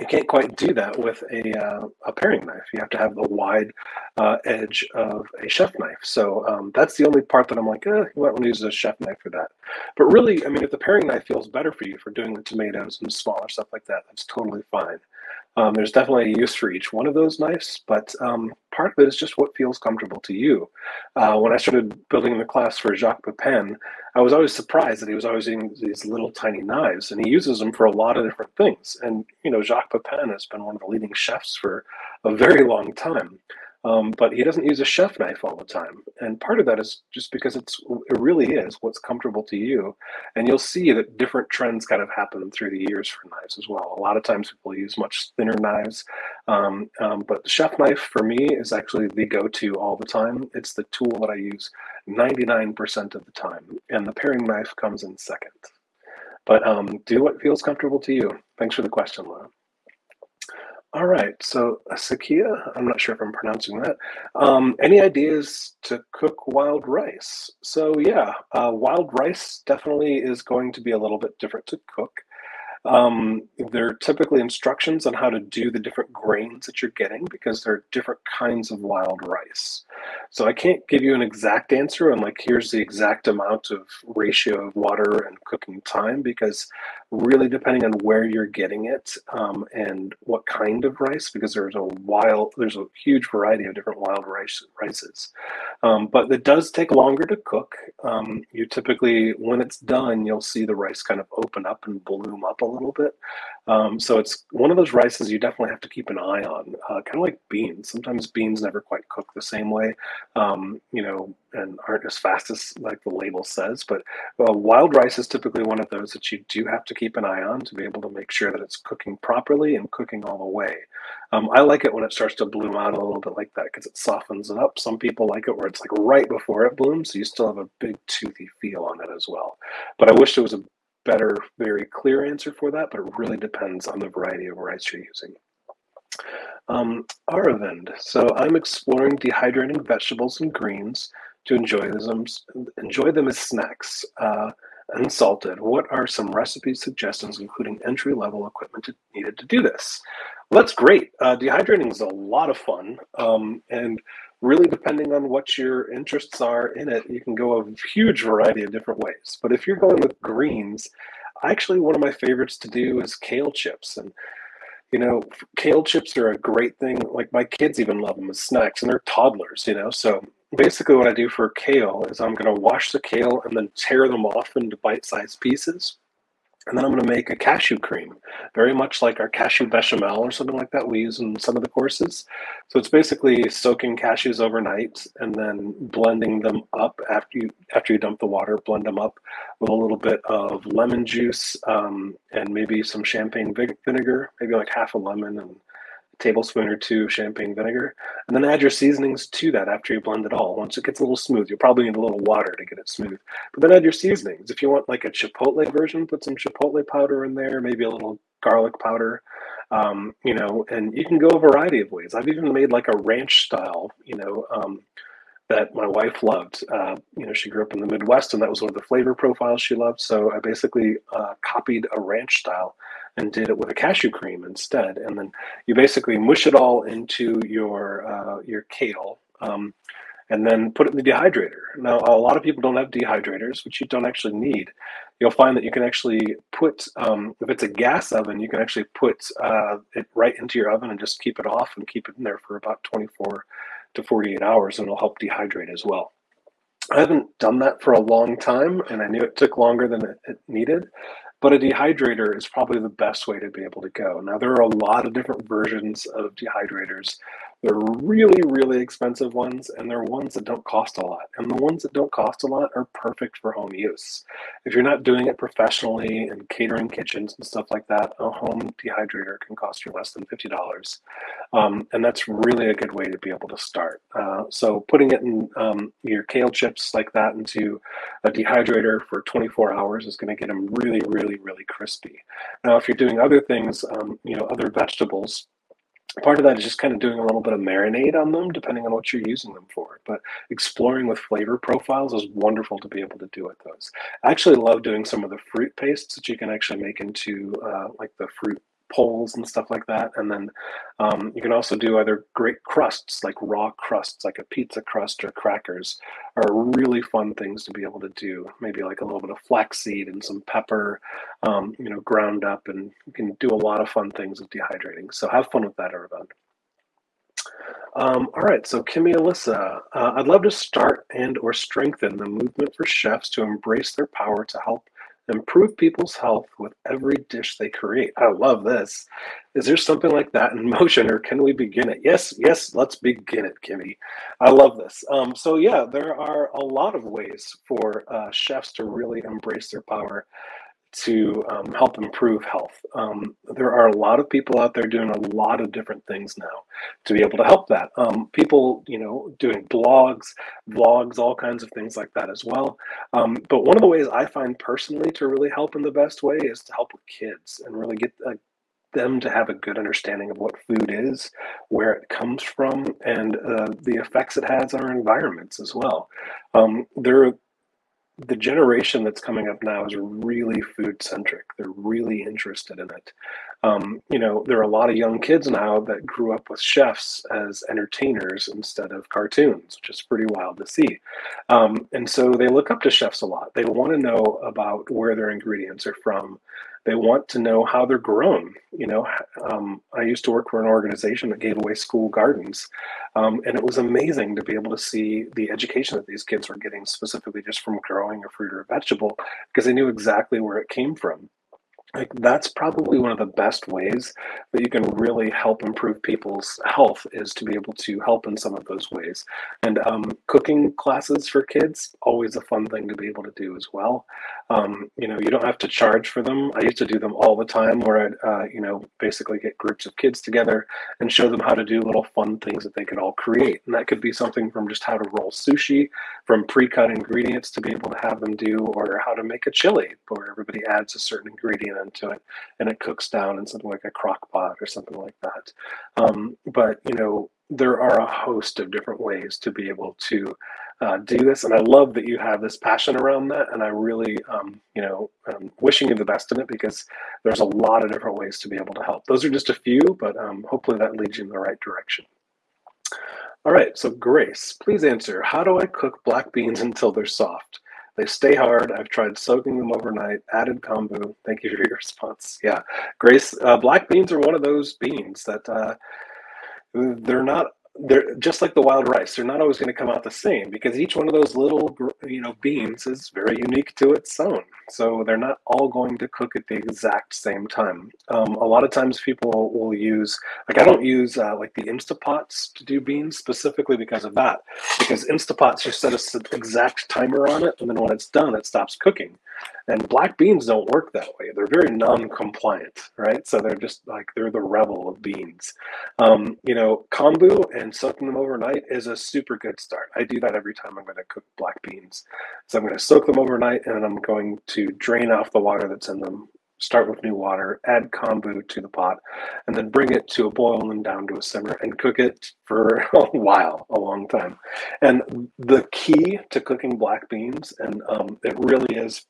[0.00, 2.64] you can't quite do that with a, uh, a paring knife.
[2.72, 3.70] You have to have the wide
[4.18, 5.98] uh, edge of a chef knife.
[6.02, 8.62] So um, that's the only part that I'm like, eh, you might want to use
[8.62, 9.48] a chef knife for that.
[9.96, 12.42] But really, I mean, if the paring knife feels better for you for doing the
[12.42, 14.98] tomatoes and smaller stuff like that, that's totally fine.
[15.56, 19.02] Um, there's definitely a use for each one of those knives, but um, part of
[19.02, 20.68] it is just what feels comfortable to you.
[21.16, 23.76] Uh, when I started building the class for Jacques Pepin,
[24.14, 27.30] I was always surprised that he was always using these little tiny knives, and he
[27.30, 28.98] uses them for a lot of different things.
[29.02, 31.84] And you know, Jacques Pepin has been one of the leading chefs for
[32.24, 33.38] a very long time.
[33.86, 36.02] Um, but he doesn't use a chef knife all the time.
[36.20, 39.96] And part of that is just because it's it really is what's comfortable to you.
[40.34, 43.68] And you'll see that different trends kind of happen through the years for knives as
[43.68, 43.94] well.
[43.96, 46.04] A lot of times people use much thinner knives.
[46.48, 50.50] Um, um, but the chef knife for me is actually the go-to all the time.
[50.54, 51.70] It's the tool that I use
[52.08, 53.78] 99% of the time.
[53.90, 55.52] And the paring knife comes in second.
[56.44, 58.38] But um, do what feels comfortable to you.
[58.58, 59.48] Thanks for the question, Laura.
[60.92, 63.96] All right, so Sakia, I'm not sure if I'm pronouncing that.
[64.34, 67.48] Um, any ideas to cook wild rice?
[67.62, 71.80] So yeah, uh, wild rice definitely is going to be a little bit different to
[71.94, 72.10] cook.
[72.86, 77.24] Um, there are typically instructions on how to do the different grains that you're getting
[77.26, 79.84] because there are different kinds of wild rice.
[80.30, 83.82] So I can't give you an exact answer on like here's the exact amount of
[84.04, 86.68] ratio of water and cooking time because
[87.10, 91.76] really depending on where you're getting it um, and what kind of rice because there's
[91.76, 95.32] a wild there's a huge variety of different wild rice rices
[95.84, 100.40] um, but it does take longer to cook um, you typically when it's done you'll
[100.40, 103.14] see the rice kind of open up and bloom up a little bit
[103.68, 106.74] um, so it's one of those rices you definitely have to keep an eye on,
[106.88, 107.90] uh, kind of like beans.
[107.90, 109.94] Sometimes beans never quite cook the same way,
[110.36, 113.82] um, you know, and aren't as fast as like the label says.
[113.82, 114.02] But
[114.38, 117.24] uh, wild rice is typically one of those that you do have to keep an
[117.24, 120.38] eye on to be able to make sure that it's cooking properly and cooking all
[120.38, 120.76] the way.
[121.32, 123.64] Um, I like it when it starts to bloom out a little bit like that
[123.64, 124.78] because it softens it up.
[124.78, 127.58] Some people like it where it's like right before it blooms, so you still have
[127.58, 129.58] a big toothy feel on it as well.
[129.98, 130.62] But I wish there was a
[131.06, 134.92] better, very clear answer for that, but it really depends on the variety of rice
[134.92, 135.34] you're using.
[136.68, 141.10] Um, Aravind, so I'm exploring dehydrating vegetables and greens
[141.46, 142.24] to enjoy them,
[142.82, 144.50] enjoy them as snacks, uh,
[144.94, 145.60] unsalted.
[145.60, 150.00] What are some recipe suggestions, including entry level equipment needed to do this?
[150.50, 151.10] Well, that's great.
[151.20, 152.98] Uh, dehydrating is a lot of fun.
[153.18, 154.00] Um, and
[154.46, 158.62] really depending on what your interests are in it, you can go a huge variety
[158.62, 159.38] of different ways.
[159.42, 160.88] But if you're going with greens,
[161.42, 163.96] actually one of my favorites to do is kale chips.
[163.96, 164.12] And
[164.92, 165.22] you know,
[165.56, 166.98] kale chips are a great thing.
[167.10, 169.90] Like my kids even love them as snacks, and they're toddlers, you know.
[169.90, 170.24] So
[170.56, 173.68] basically, what I do for kale is I'm going to wash the kale and then
[173.74, 175.98] tear them off into bite-sized pieces
[176.66, 178.16] and then I'm going to make a cashew cream,
[178.54, 181.62] very much like our cashew bechamel or something like that we use in some of
[181.62, 182.24] the courses.
[182.68, 188.00] So it's basically soaking cashews overnight and then blending them up after you after you
[188.00, 188.58] dump the water.
[188.66, 189.18] Blend them up
[189.60, 194.68] with a little bit of lemon juice um, and maybe some champagne vinegar, maybe like
[194.68, 195.54] half a lemon and
[196.18, 197.94] tablespoon or two of champagne vinegar,
[198.26, 200.56] and then add your seasonings to that after you blend it all.
[200.56, 202.88] Once it gets a little smooth, you'll probably need a little water to get it
[202.88, 203.18] smooth.
[203.52, 204.50] But then add your seasonings.
[204.50, 207.90] If you want like a chipotle version, put some chipotle powder in there, maybe a
[207.90, 209.22] little garlic powder,
[209.70, 212.14] um, you know, and you can go a variety of ways.
[212.14, 214.80] I've even made like a ranch style, you know, um,
[215.48, 216.64] that my wife loved.
[216.72, 218.82] Uh, you know, she grew up in the Midwest, and that was one of the
[218.82, 220.00] flavor profiles she loved.
[220.00, 222.76] So I basically uh, copied a ranch style
[223.16, 224.98] and did it with a cashew cream instead.
[224.98, 225.32] And then
[225.66, 229.18] you basically mush it all into your uh, your kale.
[229.40, 229.74] Um,
[230.28, 231.76] and then put it in the dehydrator.
[231.78, 234.70] Now, a lot of people don't have dehydrators, which you don't actually need.
[235.20, 238.60] You'll find that you can actually put, um, if it's a gas oven, you can
[238.60, 242.08] actually put uh, it right into your oven and just keep it off and keep
[242.08, 243.44] it in there for about 24
[243.94, 246.12] to 48 hours, and it'll help dehydrate as well.
[246.92, 250.02] I haven't done that for a long time, and I knew it took longer than
[250.28, 250.88] it needed.
[251.40, 254.20] But a dehydrator is probably the best way to be able to go.
[254.20, 257.18] Now, there are a lot of different versions of dehydrators.
[257.66, 261.28] They're really, really expensive ones, and they're ones that don't cost a lot.
[261.36, 264.22] And the ones that don't cost a lot are perfect for home use.
[264.64, 268.70] If you're not doing it professionally in catering kitchens and stuff like that, a home
[268.78, 271.00] dehydrator can cost you less than $50.
[271.52, 274.00] Um, and that's really a good way to be able to start.
[274.14, 277.80] Uh, so putting it in um, your kale chips like that into
[278.22, 282.20] a dehydrator for 24 hours is going to get them really, really, really crispy.
[282.64, 285.48] Now, if you're doing other things, um, you know, other vegetables,
[286.22, 288.50] part of that is just kind of doing a little bit of marinade on them
[288.50, 290.00] depending on what you're using them for.
[290.06, 293.90] But exploring with flavor profiles is wonderful to be able to do with those.
[294.22, 297.54] I actually love doing some of the fruit pastes that you can actually make into
[297.64, 300.12] uh, like the fruit poles and stuff like that.
[300.16, 300.50] And then
[300.98, 305.24] um, you can also do other great crusts, like raw crusts, like a pizza crust
[305.24, 305.98] or crackers,
[306.36, 308.48] are really fun things to be able to do.
[308.60, 311.00] Maybe like a little bit of flaxseed and some pepper,
[311.42, 314.50] um, you know, ground up, and you can do a lot of fun things with
[314.50, 315.12] dehydrating.
[315.12, 316.30] So have fun with that, Arvand.
[317.96, 322.26] Um, all right, so Kimmy Alyssa, uh, I'd love to start and or strengthen the
[322.26, 324.90] movement for chefs to embrace their power to help
[325.28, 328.12] improve people's health with every dish they create.
[328.18, 329.06] I love this.
[329.54, 332.00] Is there something like that in motion, or can we begin it?
[332.04, 333.96] Yes, yes, let's begin it, Kimmy.
[334.40, 335.04] I love this.
[335.10, 339.70] Um, so, yeah, there are a lot of ways for uh, chefs to really embrace
[339.70, 340.26] their power
[340.92, 342.80] to um, help improve health.
[342.94, 346.36] Um, there are a lot of people out there doing a lot of different things
[346.38, 346.64] now
[347.04, 347.90] to be able to help that.
[347.98, 350.26] Um, people, you know, doing blogs,
[350.70, 352.78] vlogs, all kinds of things like that as well.
[353.12, 356.22] Um, but one of the ways I find personally to really help in the best
[356.22, 358.32] way is to help with kids and really get uh,
[358.94, 361.30] them to have a good understanding of what food is,
[361.68, 366.08] where it comes from, and uh, the effects it has on our environments as well.
[366.54, 367.34] Um, there
[368.18, 371.44] the generation that's coming up now is really food centric.
[371.58, 373.12] They're really interested in it.
[373.62, 376.60] Um, you know, there are a lot of young kids now that grew up with
[376.60, 380.98] chefs as entertainers instead of cartoons, which is pretty wild to see.
[381.48, 383.52] Um, and so they look up to chefs a lot.
[383.54, 386.38] They want to know about where their ingredients are from.
[386.86, 388.54] They want to know how they're grown.
[388.72, 389.06] You know,
[389.44, 392.68] um, I used to work for an organization that gave away school gardens,
[393.16, 396.48] um, and it was amazing to be able to see the education that these kids
[396.48, 399.18] were getting specifically just from growing a fruit or a vegetable
[399.48, 401.28] because they knew exactly where it came from.
[401.94, 404.12] Like that's probably one of the best ways
[404.52, 408.36] that you can really help improve people's health is to be able to help in
[408.36, 409.24] some of those ways.
[409.62, 413.56] And um, cooking classes for kids always a fun thing to be able to do
[413.56, 414.04] as well
[414.50, 417.14] um, you know you don't have to charge for them i used to do them
[417.14, 420.66] all the time where i'd uh, you know basically get groups of kids together
[421.00, 423.74] and show them how to do little fun things that they could all create and
[423.74, 425.88] that could be something from just how to roll sushi
[426.24, 429.50] from pre-cut ingredients to be able to have them do or how to make a
[429.50, 432.22] chili where everybody adds a certain ingredient into it
[432.60, 435.52] and it cooks down in something like a crock pot or something like that.
[435.96, 440.36] Um, but, you know, there are a host of different ways to be able to
[440.80, 441.44] uh, do this.
[441.44, 443.46] And I love that you have this passion around that.
[443.52, 446.84] And I really, um, you know, um, wishing you the best in it because
[447.24, 449.06] there's a lot of different ways to be able to help.
[449.06, 452.04] Those are just a few, but um, hopefully that leads you in the right direction.
[453.44, 455.22] All right, so Grace, please answer.
[455.22, 457.60] How do I cook black beans until they're soft?
[457.96, 458.72] They stay hard.
[458.72, 461.14] I've tried soaking them overnight, added kombu.
[461.24, 462.38] Thank you for your response.
[462.42, 462.60] Yeah,
[462.98, 465.76] Grace, uh, black beans are one of those beans that uh,
[466.76, 467.46] they're not
[467.88, 470.50] they're just like the wild rice they're not always going to come out the same
[470.50, 471.76] because each one of those little
[472.08, 476.08] you know beans is very unique to its own so they're not all going to
[476.08, 480.58] cook at the exact same time um, a lot of times people will use like
[480.58, 484.40] i don't use uh, like the instapots to do beans specifically because of that
[484.78, 488.46] because instapots you set an exact timer on it and then when it's done it
[488.46, 489.16] stops cooking
[489.68, 491.30] and black beans don't work that way.
[491.34, 493.26] They're very non-compliant, right?
[493.26, 495.54] So they're just like they're the rebel of beans.
[495.98, 499.90] Um, you know, kombu and soaking them overnight is a super good start.
[499.96, 501.95] I do that every time I'm going to cook black beans.
[502.46, 505.68] So I'm going to soak them overnight, and I'm going to drain off the water
[505.68, 506.28] that's in them.
[506.58, 508.96] Start with new water, add kombu to the pot,
[509.46, 512.32] and then bring it to a boil and down to a simmer and cook it
[512.46, 514.38] for a while, a long time.
[514.80, 519.04] And the key to cooking black beans, and um, it really is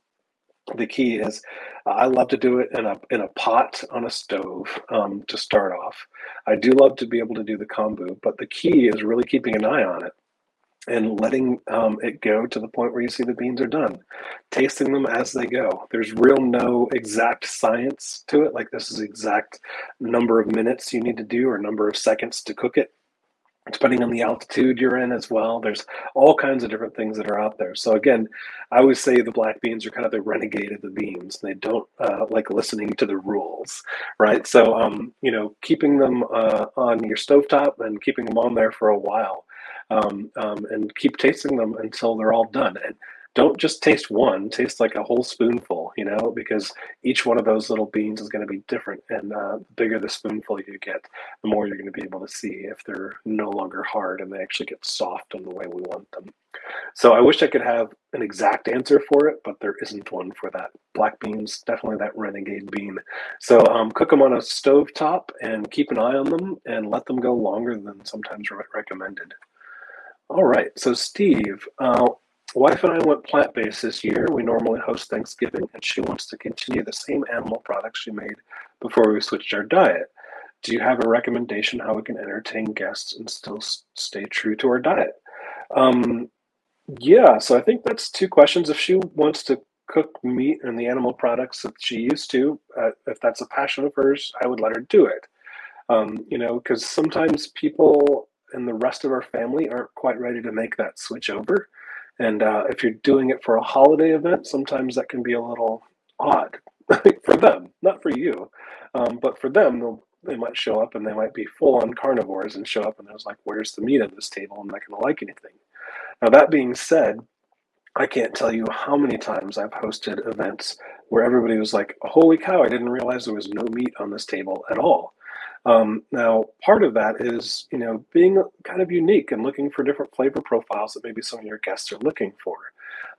[0.75, 1.43] the key is
[1.87, 5.23] uh, I love to do it in a in a pot on a stove um,
[5.29, 5.97] to start off.
[6.47, 9.25] I do love to be able to do the kombu, but the key is really
[9.25, 10.13] keeping an eye on it
[10.87, 13.99] and letting um, it go to the point where you see the beans are done,
[14.51, 15.89] tasting them as they go.
[15.91, 19.61] There's real no exact science to it, like this is exact
[20.01, 22.93] number of minutes you need to do or number of seconds to cook it
[23.73, 25.61] depending on the altitude you're in as well.
[25.61, 27.75] There's all kinds of different things that are out there.
[27.75, 28.29] So again,
[28.71, 31.41] I always say the black beans are kind of the renegade of the beans.
[31.41, 33.83] They don't uh, like listening to the rules,
[34.19, 34.47] right?
[34.47, 38.73] So um, you know, keeping them uh, on your stovetop and keeping them on there
[38.73, 39.46] for a while,
[39.91, 42.77] um, um, and keep tasting them until they're all done.
[42.85, 42.95] And
[43.37, 46.73] don't just taste one taste like a whole spoonful you know because
[47.05, 49.03] each one of those little beans is going to be different.
[49.11, 51.05] And uh, the bigger the spoonful you get
[51.43, 54.33] the more you're going to be able to see if they're no longer hard and
[54.33, 56.25] they actually get soft in the way we want them.
[56.95, 60.33] So i wish i could have an exact answer for it but there isn't one
[60.33, 60.71] for that.
[60.95, 62.97] Black beans definitely that renegade bean.
[63.41, 66.91] So um, cook them on a stove top and keep an eye on them and
[66.91, 69.35] let them go longer than sometimes recommended
[70.29, 72.07] all right so steve uh,
[72.57, 74.27] Wife and I went plant based this year.
[74.33, 78.37] We normally host Thanksgiving, and she wants to continue the same animal products she made
[78.81, 80.07] before we switched our diet.
[80.63, 84.69] Do you have a recommendation how we can entertain guests and still stay true to
[84.69, 85.13] our diet?
[85.77, 86.31] Um,
[86.99, 88.71] yeah, so I think that's two questions.
[88.71, 92.91] If she wants to cook meat and the animal products that she used to, uh,
[93.07, 95.27] if that's a passion of hers, I would let her do it.
[95.91, 100.43] Um, you know, because sometimes people and the rest of our family aren't quite ready
[100.43, 101.69] to make that switch over.
[102.19, 105.43] And uh, if you're doing it for a holiday event, sometimes that can be a
[105.43, 105.83] little
[106.19, 106.57] odd
[107.25, 108.51] for them, not for you,
[108.95, 112.57] um, but for them, they might show up and they might be full on carnivores
[112.57, 114.57] and show up and I was like, where's the meat at this table?
[114.59, 115.53] I'm not going to like anything.
[116.23, 117.21] Now, that being said,
[117.95, 120.79] I can't tell you how many times I've hosted events
[121.09, 124.27] where everybody was like, holy cow, I didn't realize there was no meat on this
[124.27, 125.15] table at all.
[125.67, 129.83] Um, now, part of that is, you know, being kind of unique and looking for
[129.83, 132.57] different flavor profiles that maybe some of your guests are looking for.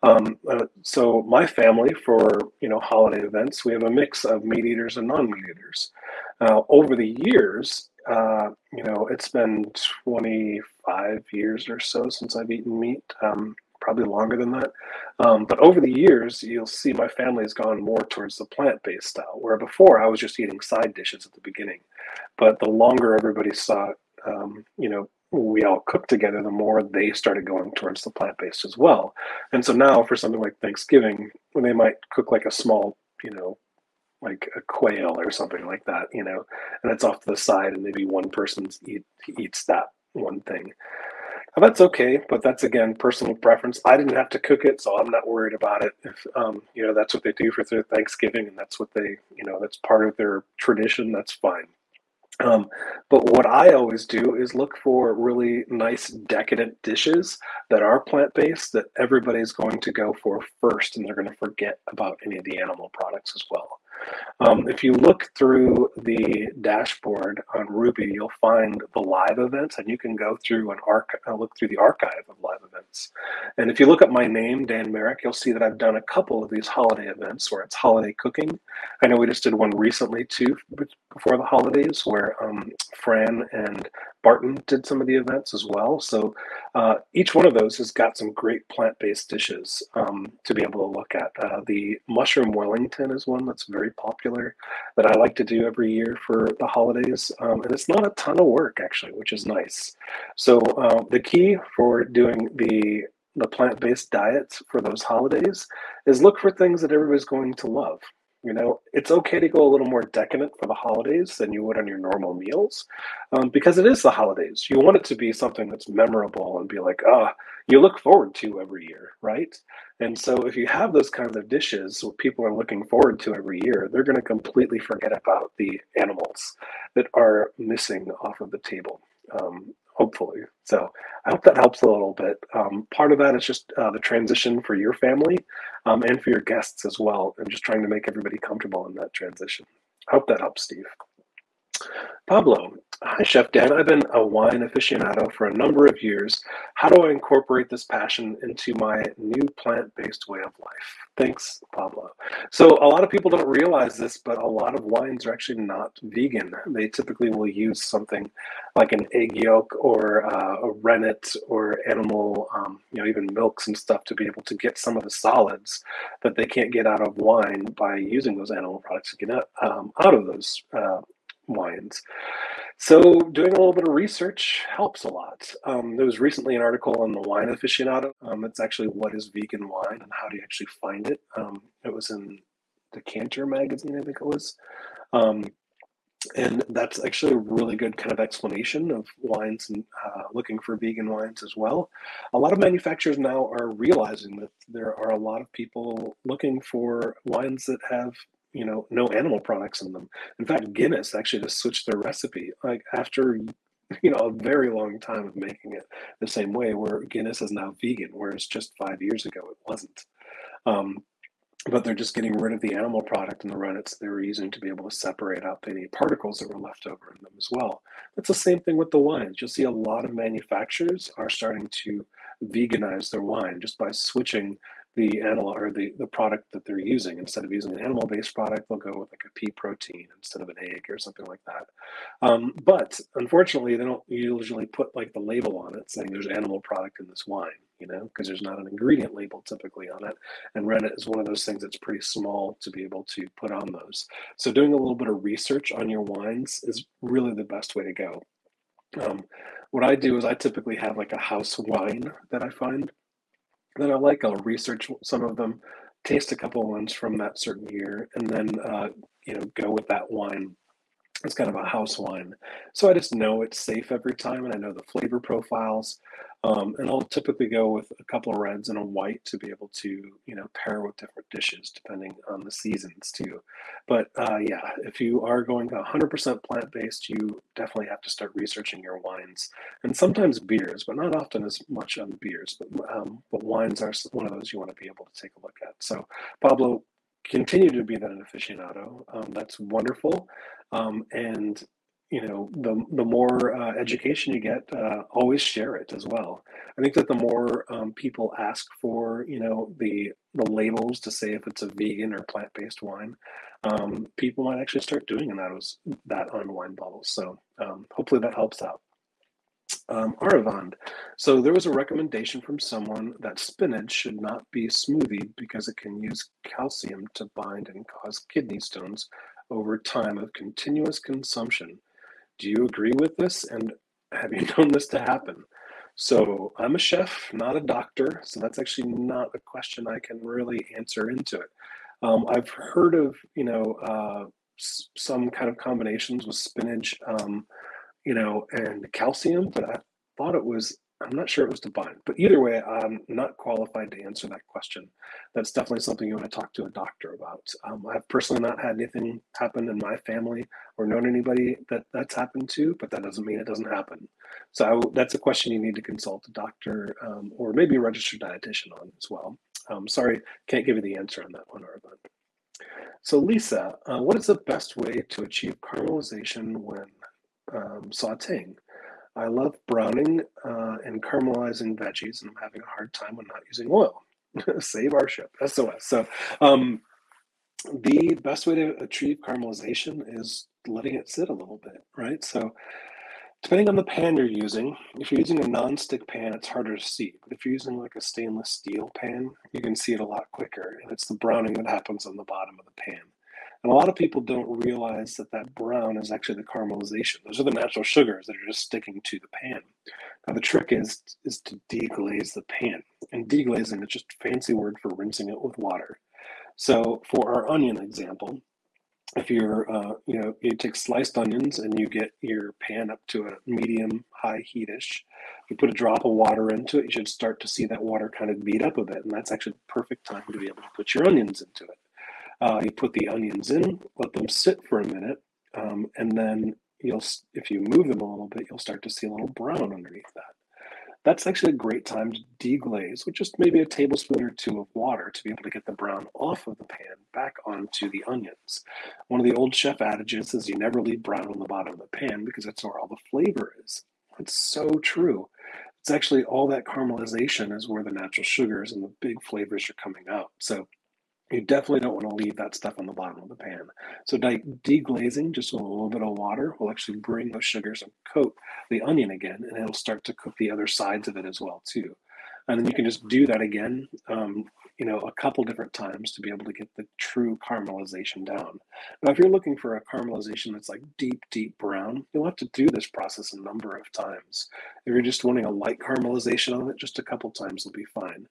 [0.02, 4.44] Um, uh, so my family, for you know holiday events, we have a mix of
[4.46, 5.92] meat eaters and non-meat eaters.
[6.40, 9.66] Uh, over the years, uh, you know, it's been
[10.06, 13.04] 25 years or so since I've eaten meat.
[13.22, 13.56] Um,
[13.88, 14.74] probably longer than that.
[15.20, 18.84] Um, but over the years, you'll see my family has gone more towards the plant
[18.84, 21.80] based style, where before I was just eating side dishes at the beginning.
[22.38, 23.92] But the longer everybody saw,
[24.26, 28.36] um, you know, we all cooked together, the more they started going towards the plant
[28.40, 29.14] based as well.
[29.54, 33.32] And so now for something like Thanksgiving, when they might cook like a small, you
[33.32, 33.58] know,
[34.22, 36.44] like a quail or something like that, you know,
[36.84, 39.04] and it's off to the side, and maybe one person eat,
[39.40, 40.74] eats that one thing.
[41.60, 43.82] That's okay, but that's again personal preference.
[43.84, 45.94] I didn't have to cook it, so I'm not worried about it.
[46.04, 49.18] If um, you know that's what they do for their Thanksgiving, and that's what they,
[49.36, 51.12] you know, that's part of their tradition.
[51.12, 51.66] That's fine.
[52.40, 52.70] Um,
[53.10, 57.40] but what I always do is look for really nice, decadent dishes
[57.72, 61.38] that are plant based that everybody's going to go for first, and they're going to
[61.38, 63.77] forget about any of the animal products as well.
[64.40, 69.90] Um, if you look through the dashboard on Rouxbe, you'll find the live events, and
[69.90, 73.12] you can go through and uh, look through the archive of live events.
[73.58, 76.02] And if you look at my name, Dan Marek, you'll see that I've done a
[76.02, 78.60] couple of these holiday events where it's holiday cooking.
[79.02, 83.90] I know we just did one recently too, before the holidays, where um, Fran and
[84.28, 86.02] Barton did some of the events as well.
[86.02, 86.36] So
[86.76, 90.82] uh, each one of those has got some great plant-based dishes um, to be able
[90.82, 91.32] to look at.
[91.42, 94.58] Uh, the mushroom Wellington is one that's very popular
[94.98, 98.16] that I like to do every year for the holidays, um, and it's not a
[98.18, 99.96] ton of work actually, which is nice.
[100.36, 103.04] So uh, the key for doing the
[103.40, 105.68] the plant-based diets for those holidays
[106.06, 108.00] is look for things that everybody's going to love.
[108.48, 111.66] You know, it's okay to go a little more decadent for the holidays than you
[111.66, 112.86] would on your normal meals
[113.34, 114.68] um, because it is the holidays.
[114.70, 118.00] You want it to be something that's memorable and be like, ah, oh, you look
[118.00, 119.54] forward to every year, right?
[120.00, 123.36] And so if you have those kinds of dishes what people are looking forward to
[123.36, 126.56] every year, they're going to completely forget about the animals
[126.96, 129.02] that are missing off of the table.
[129.38, 130.42] Um, hopefully.
[130.64, 130.90] So
[131.26, 132.38] I hope that helps a little bit.
[132.54, 135.40] Um, part of that is just uh, the transition for your family
[135.86, 138.94] um, and for your guests as well, and just trying to make everybody comfortable in
[138.96, 139.66] that transition.
[140.10, 140.86] I hope that helps, Steve.
[142.28, 142.74] Pablo,
[143.04, 143.72] hi, Chef Dan.
[143.72, 146.42] I've been a wine aficionado for a number of years.
[146.76, 150.98] How do I incorporate this passion into my new plant based way of life?
[151.16, 152.12] Thanks, Pablo.
[152.52, 155.62] So, a lot of people don't realize this, but a lot of wines are actually
[155.62, 156.54] not vegan.
[156.68, 158.30] They typically will use something
[158.76, 163.68] like an egg yolk or uh, a rennet or animal, um, you know, even milks
[163.68, 165.84] and stuff to be able to get some of the solids
[166.24, 169.50] that they can't get out of wine by using those animal products to get out,
[169.62, 171.02] um, out of those uh,
[171.48, 172.02] wines.
[172.80, 175.52] So doing a little bit of research helps a lot.
[175.64, 178.12] Um, there was recently an article on the Wine Aficionado.
[178.22, 181.20] Um, it's actually what is vegan wine and how do you actually find it.
[181.36, 182.40] Um, it was in the
[182.94, 184.56] Decanter magazine, I think it was.
[185.12, 185.46] Um,
[186.36, 190.76] and that's actually a really good kind of explanation of wines and uh, looking for
[190.76, 191.90] vegan wines as well.
[192.34, 196.60] A lot of manufacturers now are realizing that there are a lot of people looking
[196.62, 198.14] for wines that have
[198.54, 202.52] you know no animal products in them in fact guinness actually just switched their recipe
[202.64, 203.38] like after
[204.02, 205.88] you know a very long time of making it
[206.20, 210.06] the same way where guinness is now vegan whereas just five years ago it wasn't
[210.66, 211.04] um,
[211.70, 214.50] but they're just getting rid of the animal product and the rennets they were using
[214.52, 217.48] to be able to separate out any particles that were left over in them as
[217.52, 217.82] well.
[218.16, 219.38] That's the same thing with the wines.
[219.40, 222.06] You'll see a lot of manufacturers are starting to
[222.46, 224.58] veganize their wine just by switching
[224.98, 227.20] the animal or the, the product that they're using.
[227.20, 230.42] Instead of using an animal based product, they'll go with like a pea protein instead
[230.42, 231.68] of an egg or something like that.
[232.28, 236.60] Um, but unfortunately, they don't usually put like the label on it saying there's animal
[236.62, 240.16] product in this wine, you know, because there's not an ingredient label typically on it.
[240.56, 243.52] And rennet is one of those things that's pretty small to be able to put
[243.52, 244.08] on those.
[244.38, 247.84] So doing a little bit of research on your wines is really the best way
[247.84, 248.24] to go.
[249.00, 249.26] Um,
[249.70, 252.92] what I do is I typically have like a house wine that I find
[253.78, 254.24] that I like.
[254.24, 255.62] I'll research some of them,
[256.04, 258.90] taste a couple ones from that certain year, and then uh,
[259.26, 260.56] you know go with that wine
[261.24, 262.36] it's kind of a house wine.
[262.74, 266.00] So I just know it's safe every time and I know the flavor profiles.
[266.44, 269.50] Um, and I'll typically go with a couple of reds and a white to be
[269.50, 269.90] able to,
[270.28, 273.42] you know, pair with different dishes depending on the seasons too.
[273.88, 278.32] But uh, yeah, if you are going 100% plant based, you definitely have to start
[278.36, 279.50] researching your wines
[279.84, 282.58] and sometimes beers, but not often as much on beers.
[282.60, 285.32] But, um, but wines are one of those you want to be able to take
[285.38, 285.74] a look at.
[285.80, 286.08] So,
[286.40, 286.84] Pablo,
[287.30, 289.04] continue to be that an aficionado.
[289.14, 290.28] Um, that's wonderful.
[290.72, 291.62] Um, and
[292.10, 296.42] you know, the the more uh, education you get, uh, always share it as well.
[296.78, 301.12] I think that the more um, people ask for, you know, the the labels to
[301.12, 303.16] say if it's a vegan or plant based wine,
[303.64, 307.10] um, people might actually start doing that as that on wine bottles.
[307.12, 308.82] So um, hopefully that helps out.
[309.90, 310.74] Um, Aravand.
[311.18, 315.78] So there was a recommendation from someone that spinach should not be smoothied because it
[315.78, 319.10] can use calcium to bind and cause kidney stones
[319.50, 321.80] over time of continuous consumption.
[322.40, 323.44] Do you agree with this?
[323.46, 323.74] And
[324.14, 325.44] have you known this to happen?
[325.96, 328.22] So I'm a chef, not a doctor.
[328.24, 331.50] So that's actually not a question I can really answer into it.
[332.04, 334.26] Um, I've heard of, you know, uh,
[334.60, 337.46] s- some kind of combinations with spinach, um,
[338.08, 339.80] you know, and calcium, but I
[340.18, 343.92] thought it was I'm not sure it was divine, but either way, I'm not qualified
[343.92, 344.90] to answer that question.
[345.36, 347.44] That's definitely something you want to talk to a doctor about.
[347.70, 350.48] Um, I've personally not had anything happen in my family
[350.78, 354.08] or known anybody that that's happened to, but that doesn't mean it doesn't happen.
[354.54, 358.22] So that's a question you need to consult a doctor um, or maybe a registered
[358.22, 359.38] dietitian on as well.
[359.70, 361.98] Um, sorry, can't give you the answer on that one, Arvin.
[363.04, 366.88] So Lisa, uh, what is the best way to achieve caramelization when
[367.54, 368.56] um, sauteing?
[369.16, 373.42] I love browning uh, and caramelizing veggies, and I'm having a hard time when not
[373.48, 374.04] using oil.
[374.60, 375.86] Save our ship, SOS.
[375.86, 376.08] So,
[376.40, 376.82] um,
[377.74, 382.24] the best way to achieve caramelization is letting it sit a little bit, right?
[382.24, 382.54] So,
[383.42, 386.86] depending on the pan you're using, if you're using a non-stick pan, it's harder to
[386.86, 387.16] see.
[387.24, 390.26] But if you're using like a stainless steel pan, you can see it a lot
[390.32, 393.02] quicker, and it's the browning that happens on the bottom of the pan.
[393.64, 397.18] And a lot of people don't realize that that brown is actually the caramelization.
[397.26, 399.62] Those are the natural sugars that are just sticking to the pan.
[400.28, 402.84] Now the trick is is to deglaze the pan.
[403.12, 406.00] And deglazing is just a fancy word for rinsing it with water.
[406.56, 408.40] So for our onion example,
[409.16, 413.00] if you're uh, you know you take sliced onions and you get your pan up
[413.08, 415.02] to a medium high heatish
[415.50, 418.12] you put a drop of water into it you should start to see that water
[418.16, 420.58] kind of beat up a bit and that's actually the perfect time to be able
[420.58, 421.78] to put your onions into it
[422.42, 425.18] uh, you put the onions in, let them sit for a minute,
[425.56, 429.08] um, and then you'll, if you move them a little bit, you'll start to see
[429.08, 430.24] a little brown underneath that.
[431.04, 434.68] That's actually a great time to deglaze with just maybe a tablespoon or two of
[434.74, 438.04] water to be able to get the brown off of the pan back onto the
[438.08, 438.64] onions.
[439.08, 441.80] One of the old chef adages is you never leave brown on the bottom of
[441.80, 443.86] the pan because that's where all the flavor is.
[444.20, 445.30] It's so true.
[445.80, 449.82] It's actually all that caramelization is where the natural sugars and the big flavors are
[449.82, 450.32] coming out.
[450.40, 450.68] So
[451.32, 453.68] you definitely don't want to leave that stuff on the bottom of the pan.
[454.06, 457.92] So deglazing just with a little bit of water will actually bring those sugars and
[458.12, 458.34] coat
[458.70, 461.62] the onion again, and it'll start to cook the other sides of it as well
[461.66, 461.96] too.
[462.48, 464.46] And then you can just do that again, um,
[464.80, 468.60] you know, a couple different times to be able to get the true caramelization down.
[469.04, 472.50] Now, if you're looking for a caramelization that's like deep, deep brown, you'll have to
[472.54, 474.48] do this process a number of times.
[474.86, 477.86] If you're just wanting a light caramelization on it, just a couple times will be
[477.94, 478.26] fine.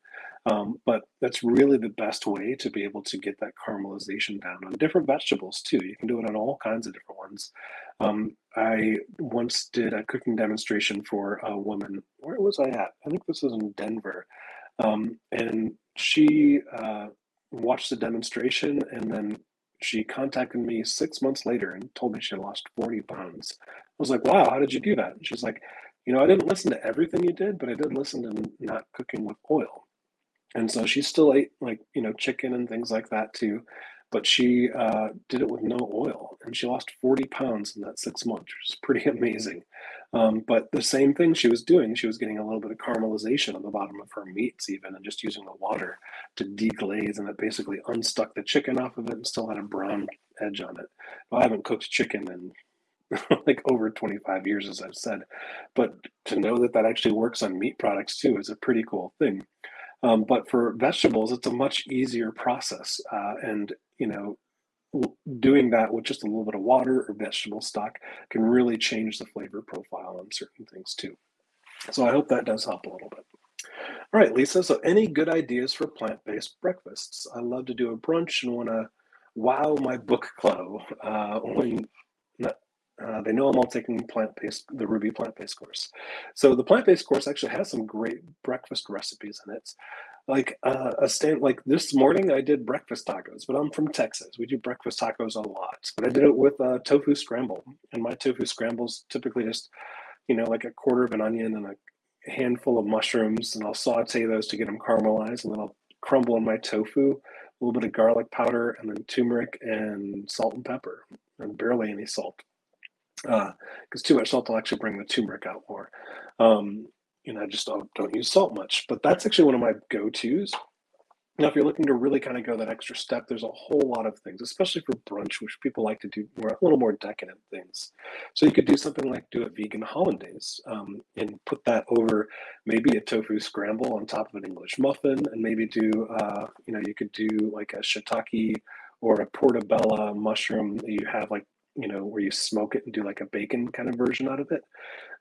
[0.46, 4.58] Um, but that's really the best way to be able to get that caramelization down
[4.64, 5.80] on different vegetables too.
[5.84, 7.50] You can do it on all kinds of different ones.
[7.98, 12.02] Um, I once did a cooking demonstration for a woman.
[12.18, 12.92] Where was I at?
[13.04, 14.26] I think this was in Denver.
[14.78, 17.08] Um, and she uh,
[17.50, 19.38] watched the demonstration and then
[19.82, 23.58] she contacted me six months later and told me she lost 40 pounds.
[23.62, 23.66] I
[23.98, 25.12] was like, wow, how did you do that?
[25.14, 25.60] And she's like,
[26.06, 28.84] you know, I didn't listen to everything you did, but I did listen to not
[28.94, 29.85] cooking with oil.
[30.54, 33.62] And so she still ate like, you know, chicken and things like that too.
[34.12, 37.98] But she uh, did it with no oil and she lost 40 pounds in that
[37.98, 39.62] six months, which is pretty amazing.
[40.12, 42.78] Um, but the same thing she was doing, she was getting a little bit of
[42.78, 45.98] caramelization on the bottom of her meats, even, and just using the water
[46.36, 49.62] to deglaze, and it basically unstuck the chicken off of it and still had a
[49.62, 50.06] brown
[50.40, 50.86] edge on it.
[51.30, 52.52] Well, I haven't cooked chicken in
[53.46, 55.20] like over 25 years, as I've said,
[55.74, 55.94] but
[56.26, 59.44] to know that that actually works on meat products too is a pretty cool thing.
[60.02, 63.00] Um, but for vegetables, it's a much easier process.
[63.12, 64.36] Uh, and, you know,
[65.40, 67.98] doing that with just a little bit of water or vegetable stock
[68.30, 71.16] can really change the flavor profile on certain things too.
[71.90, 73.24] So I hope that does help a little bit.
[74.12, 74.62] All right, Lisa.
[74.62, 77.26] So, any good ideas for plant based breakfasts?
[77.34, 78.88] I love to do a brunch and want to
[79.34, 81.86] wow my book club uh, when
[83.02, 85.90] Uh, they know I'm all taking plant-based, the Rouxbe plant-based course.
[86.34, 89.74] So the plant-based course actually has some great breakfast recipes in it.
[90.28, 94.38] Like uh, a stand, like this morning I did breakfast tacos, but I'm from Texas.
[94.38, 98.02] We do breakfast tacos a lot, but I did it with a tofu scramble, and
[98.02, 99.70] my tofu scrambles typically just,
[100.26, 103.74] you know, like a quarter of an onion and a handful of mushrooms, and I'll
[103.74, 107.78] saute those to get them caramelized, and then I'll crumble in my tofu, a little
[107.78, 111.04] bit of garlic powder, and then turmeric and salt and pepper,
[111.38, 112.40] and barely any salt
[113.22, 113.54] because
[113.94, 115.90] uh, too much salt will actually bring the turmeric out more.
[116.38, 116.86] Um,
[117.24, 119.72] you know, I just don't, don't use salt much, but that's actually one of my
[119.90, 120.52] go-tos.
[121.38, 123.92] Now, if you're looking to really kind of go that extra step, there's a whole
[123.94, 126.92] lot of things, especially for brunch, which people like to do more, a little more
[126.92, 127.92] decadent things.
[128.32, 132.28] So you could do something like do a vegan hollandaise um, and put that over
[132.64, 136.72] maybe a tofu scramble on top of an English muffin, and maybe do, uh, you
[136.72, 138.54] know, you could do like a shiitake
[139.02, 141.44] or a portobello mushroom that you have like
[141.76, 144.40] you know, where you smoke it and do like a bacon kind of version out
[144.40, 144.62] of it.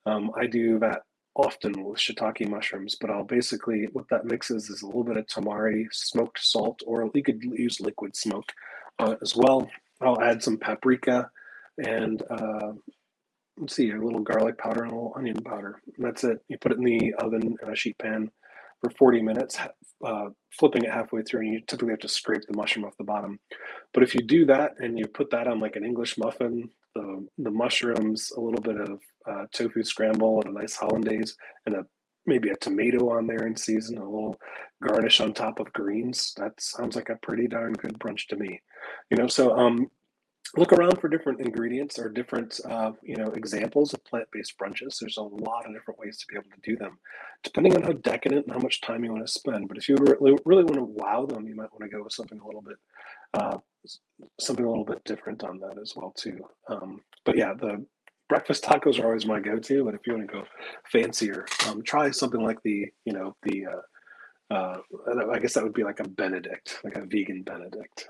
[0.06, 1.02] Um, I do that
[1.36, 5.26] often with shiitake mushrooms, but I'll basically, what that mixes is a little bit of
[5.28, 8.52] tamari, smoked salt, or you could use liquid smoke
[9.00, 9.70] uh, as well.
[10.02, 11.30] I'll add some paprika
[11.78, 12.72] and uh,
[13.58, 15.82] let's see, a little garlic powder and a little onion powder.
[15.96, 16.40] And that's it.
[16.48, 18.32] You put it in the oven in a sheet pan
[18.82, 19.58] for 40 minutes,
[20.04, 23.04] uh, flipping it halfway through, and you typically have to scrape the mushroom off the
[23.04, 23.40] bottom.
[23.94, 27.28] But if you do that and you put that on like an English muffin, the,
[27.38, 31.36] the mushrooms, a little bit of uh, tofu scramble, and a nice hollandaise,
[31.66, 31.86] and a
[32.26, 34.40] maybe a tomato on there in season, a little
[34.82, 36.34] garnish on top of greens.
[36.38, 38.62] That sounds like a pretty darn good brunch to me.
[39.12, 39.90] You know, so um,
[40.58, 45.00] look around for different ingredients or different uh, you know examples of plant-based brunches.
[45.00, 46.98] There's a lot of different ways to be able to do them
[47.44, 49.68] depending on how decadent and how much time you want to spend.
[49.68, 52.14] But if you really, really want to wow them you might want to go with
[52.14, 52.78] something a little bit
[53.34, 53.58] uh,
[54.40, 56.40] something a little bit different on that as well too.
[56.68, 57.86] Um, but yeah the
[58.28, 60.44] breakfast tacos are always my go-to but if you want to go
[60.92, 64.78] fancier um, try something like the you know the uh, uh
[65.32, 68.08] i guess that would be like a benedict like a vegan benedict.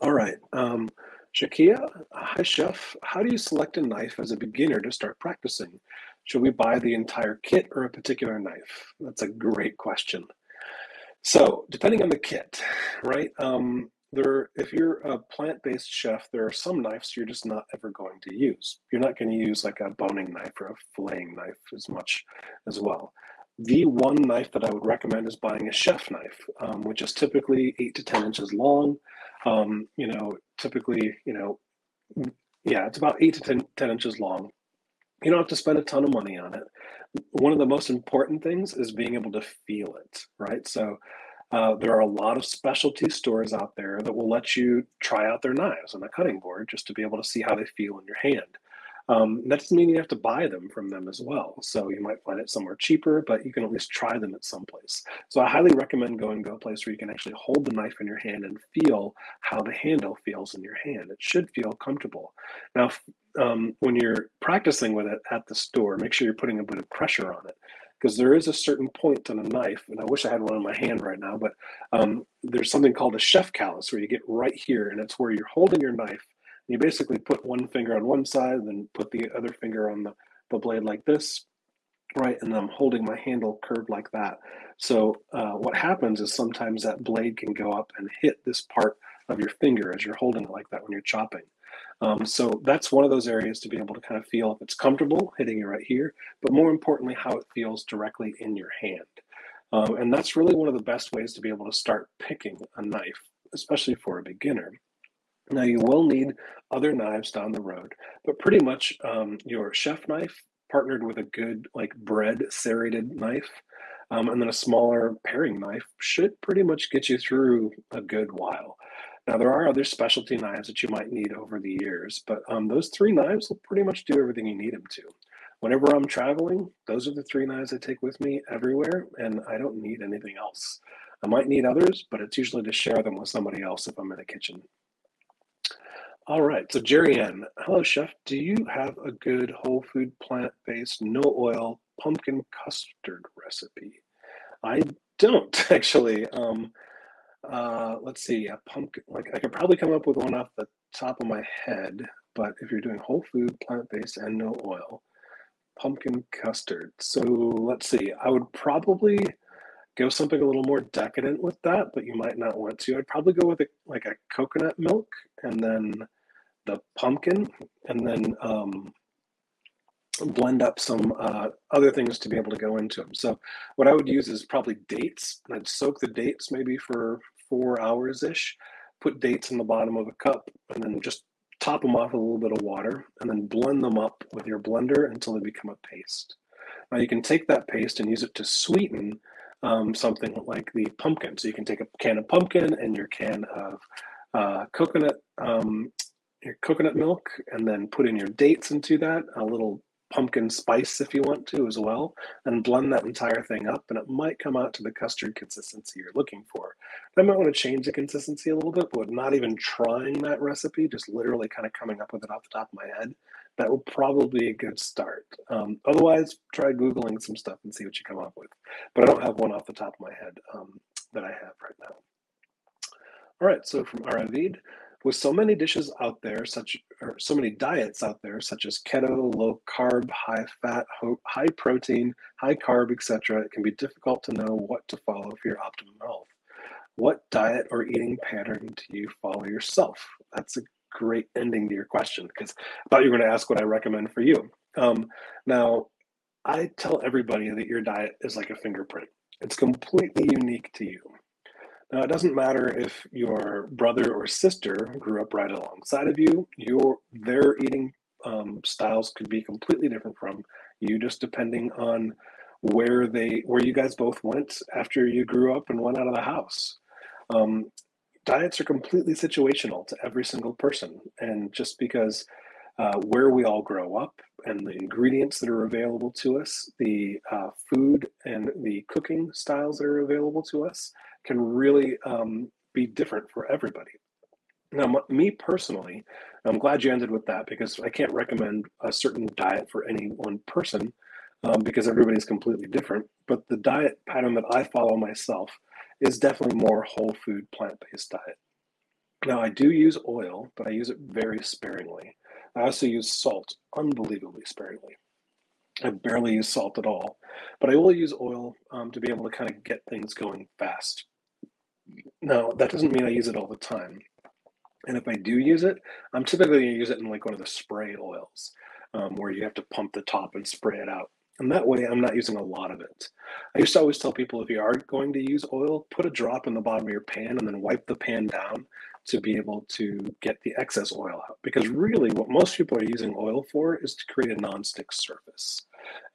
[0.00, 0.88] All right um,
[1.36, 5.80] Shakia, hi chef, how do you select a knife as a beginner to start practicing?
[6.24, 8.94] Should we buy the entire kit or a particular knife?
[9.00, 10.24] That's a great question.
[11.22, 12.62] So depending on the kit,
[13.04, 13.28] right?
[13.38, 17.90] Um, there, if you're a plant-based chef, there are some knives you're just not ever
[17.90, 18.78] going to use.
[18.90, 22.24] You're not going to use like a boning knife or a filleting knife as much
[22.66, 23.12] as well.
[23.58, 27.12] The one knife that I would recommend is buying a chef knife, um, which is
[27.12, 28.96] typically eight to 10 inches long.
[29.46, 31.58] Um, you know, typically, you know,
[32.64, 34.50] yeah, it's about eight to 10, 10 inches long.
[35.22, 36.64] You don't have to spend a ton of money on it.
[37.30, 40.66] One of the most important things is being able to feel it, right?
[40.66, 40.98] So
[41.52, 45.30] uh, there are a lot of specialty stores out there that will let you try
[45.30, 47.64] out their knives on a cutting board just to be able to see how they
[47.64, 48.58] feel in your hand.
[49.08, 51.54] Um, that doesn't mean you have to buy them from them as well.
[51.62, 54.44] So you might find it somewhere cheaper, but you can at least try them at
[54.44, 55.02] some place.
[55.28, 57.94] So I highly recommend going to a place where you can actually hold the knife
[58.00, 61.10] in your hand and feel how the handle feels in your hand.
[61.10, 62.32] It should feel comfortable.
[62.74, 62.90] Now,
[63.38, 66.78] um, when you're practicing with it at the store, make sure you're putting a bit
[66.78, 67.56] of pressure on it
[68.00, 70.56] because there is a certain point on a knife, and I wish I had one
[70.56, 71.52] in my hand right now, but
[71.92, 75.30] um, there's something called a chef callus where you get right here, and it's where
[75.30, 76.24] you're holding your knife
[76.68, 80.14] you basically put one finger on one side, then put the other finger on the,
[80.50, 81.44] the blade like this,
[82.16, 82.38] right?
[82.40, 84.38] And I'm holding my handle curved like that.
[84.78, 88.96] So uh, what happens is sometimes that blade can go up and hit this part
[89.28, 91.42] of your finger as you're holding it like that when you're chopping.
[92.00, 94.60] Um, so that's one of those areas to be able to kind of feel if
[94.60, 98.70] it's comfortable hitting you right here, but more importantly, how it feels directly in your
[98.80, 99.00] hand.
[99.72, 102.58] Um, and that's really one of the best ways to be able to start picking
[102.76, 104.72] a knife, especially for a beginner.
[105.50, 106.34] Now you will need
[106.70, 107.94] other knives down the road,
[108.24, 113.48] but pretty much um, your chef knife partnered with a good like bread serrated knife,
[114.10, 118.32] um, and then a smaller paring knife should pretty much get you through a good
[118.32, 118.76] while.
[119.28, 122.68] Now there are other specialty knives that you might need over the years, but um,
[122.68, 125.02] those three knives will pretty much do everything you need them to.
[125.60, 129.58] Whenever I'm traveling, those are the three knives I take with me everywhere, and I
[129.58, 130.80] don't need anything else.
[131.24, 134.12] I might need others, but it's usually to share them with somebody else if I'm
[134.12, 134.62] in a kitchen.
[136.28, 136.66] All right.
[136.72, 138.10] So, Jerry Ann, hello, chef.
[138.24, 144.00] Do you have a good whole food, plant based, no oil pumpkin custard recipe?
[144.64, 144.82] I
[145.20, 146.26] don't actually.
[146.30, 146.72] Um,
[147.48, 148.48] uh, let's see.
[148.48, 151.44] A pumpkin, like I could probably come up with one off the top of my
[151.64, 152.02] head,
[152.34, 155.04] but if you're doing whole food, plant based, and no oil,
[155.80, 156.92] pumpkin custard.
[156.98, 158.12] So, let's see.
[158.20, 159.18] I would probably
[159.96, 162.98] go something a little more decadent with that, but you might not want to.
[162.98, 165.06] I'd probably go with a, like a coconut milk
[165.44, 166.08] and then
[166.66, 167.48] the pumpkin
[167.88, 168.92] and then um,
[170.20, 173.14] blend up some uh, other things to be able to go into them.
[173.14, 173.38] So
[173.76, 175.40] what I would use is probably dates.
[175.52, 178.56] I'd soak the dates maybe for four hours ish,
[179.00, 181.24] put dates in the bottom of a cup, and then just
[181.60, 184.46] top them off with a little bit of water, and then blend them up with
[184.46, 186.36] your blender until they become a paste.
[186.90, 189.20] Now you can take that paste and use it to sweeten
[189.62, 191.36] um, something like the pumpkin.
[191.36, 193.80] So you can take a can of pumpkin and your can of
[194.34, 195.92] uh, coconut, um,
[196.46, 199.82] your coconut milk, and then put in your dates into that, a little
[200.12, 203.98] pumpkin spice if you want to as well, and blend that entire thing up, and
[203.98, 206.76] it might come out to the custard consistency you're looking for.
[207.18, 210.40] I might want to change the consistency a little bit, but not even trying that
[210.40, 213.14] recipe, just literally kind of coming up with it off the top of my head,
[213.58, 215.26] that would probably be a good start.
[215.48, 218.50] Um, otherwise, try Googling some stuff and see what you come up with.
[218.94, 220.78] But I don't have one off the top of my head um,
[221.14, 221.96] that I have right now.
[223.40, 224.56] All right, so from Aravid,
[225.04, 228.80] with so many dishes out there, such or so many diets out there, such as
[228.86, 230.86] keto, low carb, high fat,
[231.26, 235.48] high protein, high carb, etc., it can be difficult to know what to follow for
[235.48, 236.26] your optimum health.
[236.96, 239.98] What diet or eating pattern do you follow yourself?
[240.34, 243.50] That's a great ending to your question because I thought you were going to ask
[243.50, 244.50] what I recommend for you.
[244.78, 245.06] Um,
[245.46, 245.86] now,
[246.44, 249.08] I tell everybody that your diet is like a fingerprint.
[249.40, 251.00] It's completely unique to you.
[251.92, 256.48] Now, it doesn't matter if your brother or sister grew up right alongside of you,
[256.56, 257.92] your their eating
[258.24, 260.42] um, styles could be completely different from
[260.80, 262.12] you, just depending on
[262.62, 266.14] where they where you guys both went after you grew up and went out of
[266.14, 266.78] the house.
[267.30, 267.70] Um,
[268.24, 272.26] diets are completely situational to every single person, and just because
[272.78, 277.18] uh, where we all grow up and the ingredients that are available to us, the
[277.30, 280.92] uh, food and the cooking styles that are available to us
[281.26, 283.90] can really um, be different for everybody.
[284.72, 286.04] Now, me personally,
[286.44, 290.06] I'm glad you ended with that because I can't recommend a certain diet for any
[290.08, 290.92] one person
[291.44, 293.06] um, because everybody's completely different.
[293.28, 295.50] But the diet pattern that I follow myself
[296.00, 298.38] is definitely more whole food, plant based diet.
[299.24, 302.16] Now, I do use oil, but I use it very sparingly.
[302.54, 304.96] I also use salt unbelievably sparingly.
[305.82, 307.18] I barely use salt at all,
[307.60, 310.48] but I will use oil um, to be able to kind of get things going
[310.58, 311.04] fast.
[312.22, 314.00] Now, that doesn't mean I use it all the time.
[314.86, 315.78] And if I do use it,
[316.12, 318.52] I'm typically going to use it in like one of the spray oils
[318.94, 321.10] um, where you have to pump the top and spray it out.
[321.38, 323.10] And that way, I'm not using a lot of it.
[323.54, 326.10] I used to always tell people if you are going to use oil, put a
[326.10, 328.66] drop in the bottom of your pan and then wipe the pan down
[329.08, 331.38] to be able to get the excess oil out.
[331.42, 335.62] Because really, what most people are using oil for is to create a non-stick surface.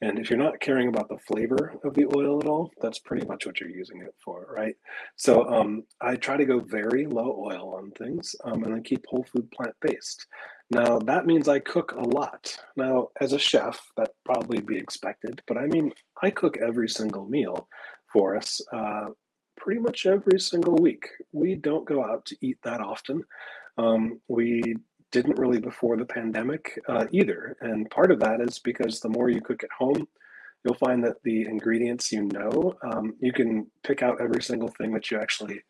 [0.01, 3.26] And if you're not caring about the flavor of the oil at all, that's pretty
[3.28, 4.76] much what you're using it for, right?
[5.15, 9.05] So um, I try to go very low oil on things um, and then keep
[9.05, 10.26] whole food plant based.
[10.72, 12.57] Now, that means I cook a lot.
[12.78, 15.91] Now, as a chef, that probably be expected, but I mean,
[16.24, 17.67] I cook every single meal
[18.11, 19.09] for us uh,
[19.57, 21.07] pretty much every single week.
[21.32, 23.24] We don't go out to eat that often.
[23.78, 24.76] Um, we
[25.12, 27.57] didn't really before the pandemic uh, either.
[27.62, 30.07] And part of that is because the more you cook at home,
[30.64, 34.93] you'll find that the ingredients you know, um, you can pick out every single thing
[34.93, 35.62] that you actually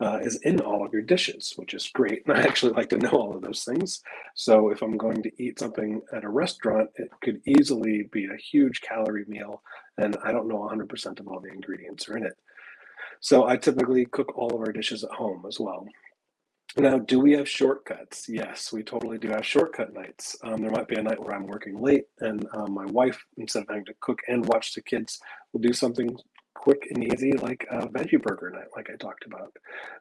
[0.00, 2.22] uh, is in all of your dishes, which is great.
[2.26, 4.02] And I actually like to know all of those things.
[4.34, 8.36] So if I'm going to eat something at a restaurant, it could easily be a
[8.36, 9.62] huge calorie meal,
[9.96, 12.36] and I don't know 100% of all the ingredients are in it.
[13.20, 15.86] So I typically cook all of our dishes at home as well.
[16.76, 18.28] Now, do we have shortcuts?
[18.28, 20.36] Yes, we totally do have shortcut nights.
[20.44, 23.62] Um, there might be a night where I'm working late, and um, my wife, instead
[23.62, 25.18] of having to cook and watch the kids,
[25.52, 26.16] will do something
[26.54, 29.52] quick and easy like a veggie burger night, like I talked about.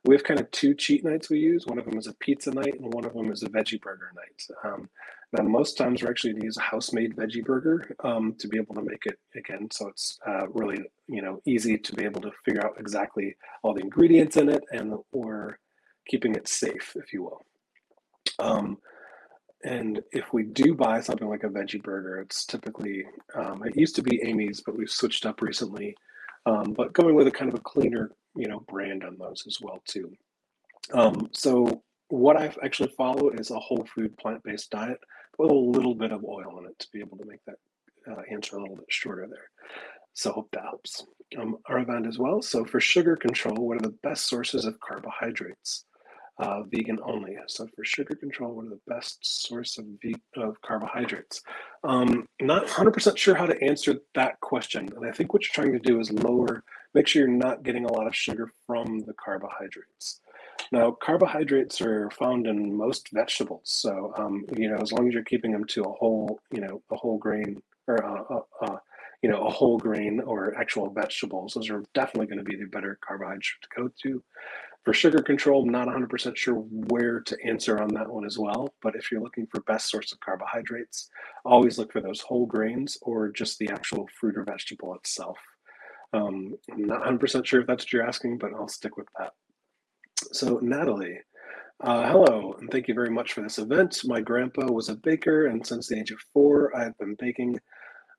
[0.05, 1.65] We have kind of two cheat nights we use.
[1.65, 4.11] One of them is a pizza night, and one of them is a veggie burger
[4.15, 4.57] night.
[4.63, 4.89] Um,
[5.34, 8.57] now, most times we're actually going to use a house-made veggie burger um, to be
[8.57, 12.22] able to make it again, so it's uh, really you know easy to be able
[12.22, 15.57] to figure out exactly all the ingredients in it, and we're
[16.07, 17.45] keeping it safe, if you will.
[18.39, 18.77] Um,
[19.63, 23.05] and if we do buy something like a veggie burger, it's typically
[23.35, 25.95] um, it used to be Amy's, but we've switched up recently.
[26.45, 29.59] Um, but going with a kind of a cleaner, you know, brand on those as
[29.59, 30.13] well too.
[30.93, 34.99] Um, so what I actually follow is a whole food plant-based diet
[35.37, 37.57] with a little bit of oil in it to be able to make that
[38.09, 39.49] uh, answer a little bit shorter there.
[40.13, 41.05] So hope that helps.
[41.37, 42.41] Um, Aravand as well.
[42.41, 45.83] So for sugar control, what are the best sources of carbohydrates?
[46.39, 47.35] Uh, vegan only.
[47.47, 49.85] So for sugar control, what are the best source of,
[50.35, 51.41] of carbohydrates?
[51.83, 54.88] Um, not 100% sure how to answer that question.
[54.95, 56.63] And I think what you're trying to do is lower,
[56.93, 60.19] make sure you're not getting a lot of sugar from the carbohydrates.
[60.71, 65.23] Now, carbohydrates are found in most vegetables, so um, you know as long as you're
[65.23, 68.81] keeping them to a whole, you know, a whole grain or a, a, a
[69.21, 72.65] you know a whole grain or actual vegetables, those are definitely going to be the
[72.65, 74.23] better carbohydrate to go to.
[74.88, 78.73] For sugar control, I'm not 100% sure where to answer on that one as well.
[78.81, 81.09] But if you're looking for best source of carbohydrates,
[81.43, 85.38] always look for those whole grains or just the actual fruit or vegetable itself.
[86.13, 89.33] Um, I'm not 100% sure if that's what you're asking, but I'll stick with that.
[90.31, 91.19] So, Natalie,
[91.83, 93.99] uh, hello, and thank you very much for this event.
[94.05, 97.59] My grandpa was a baker, and since the age of four, I've been baking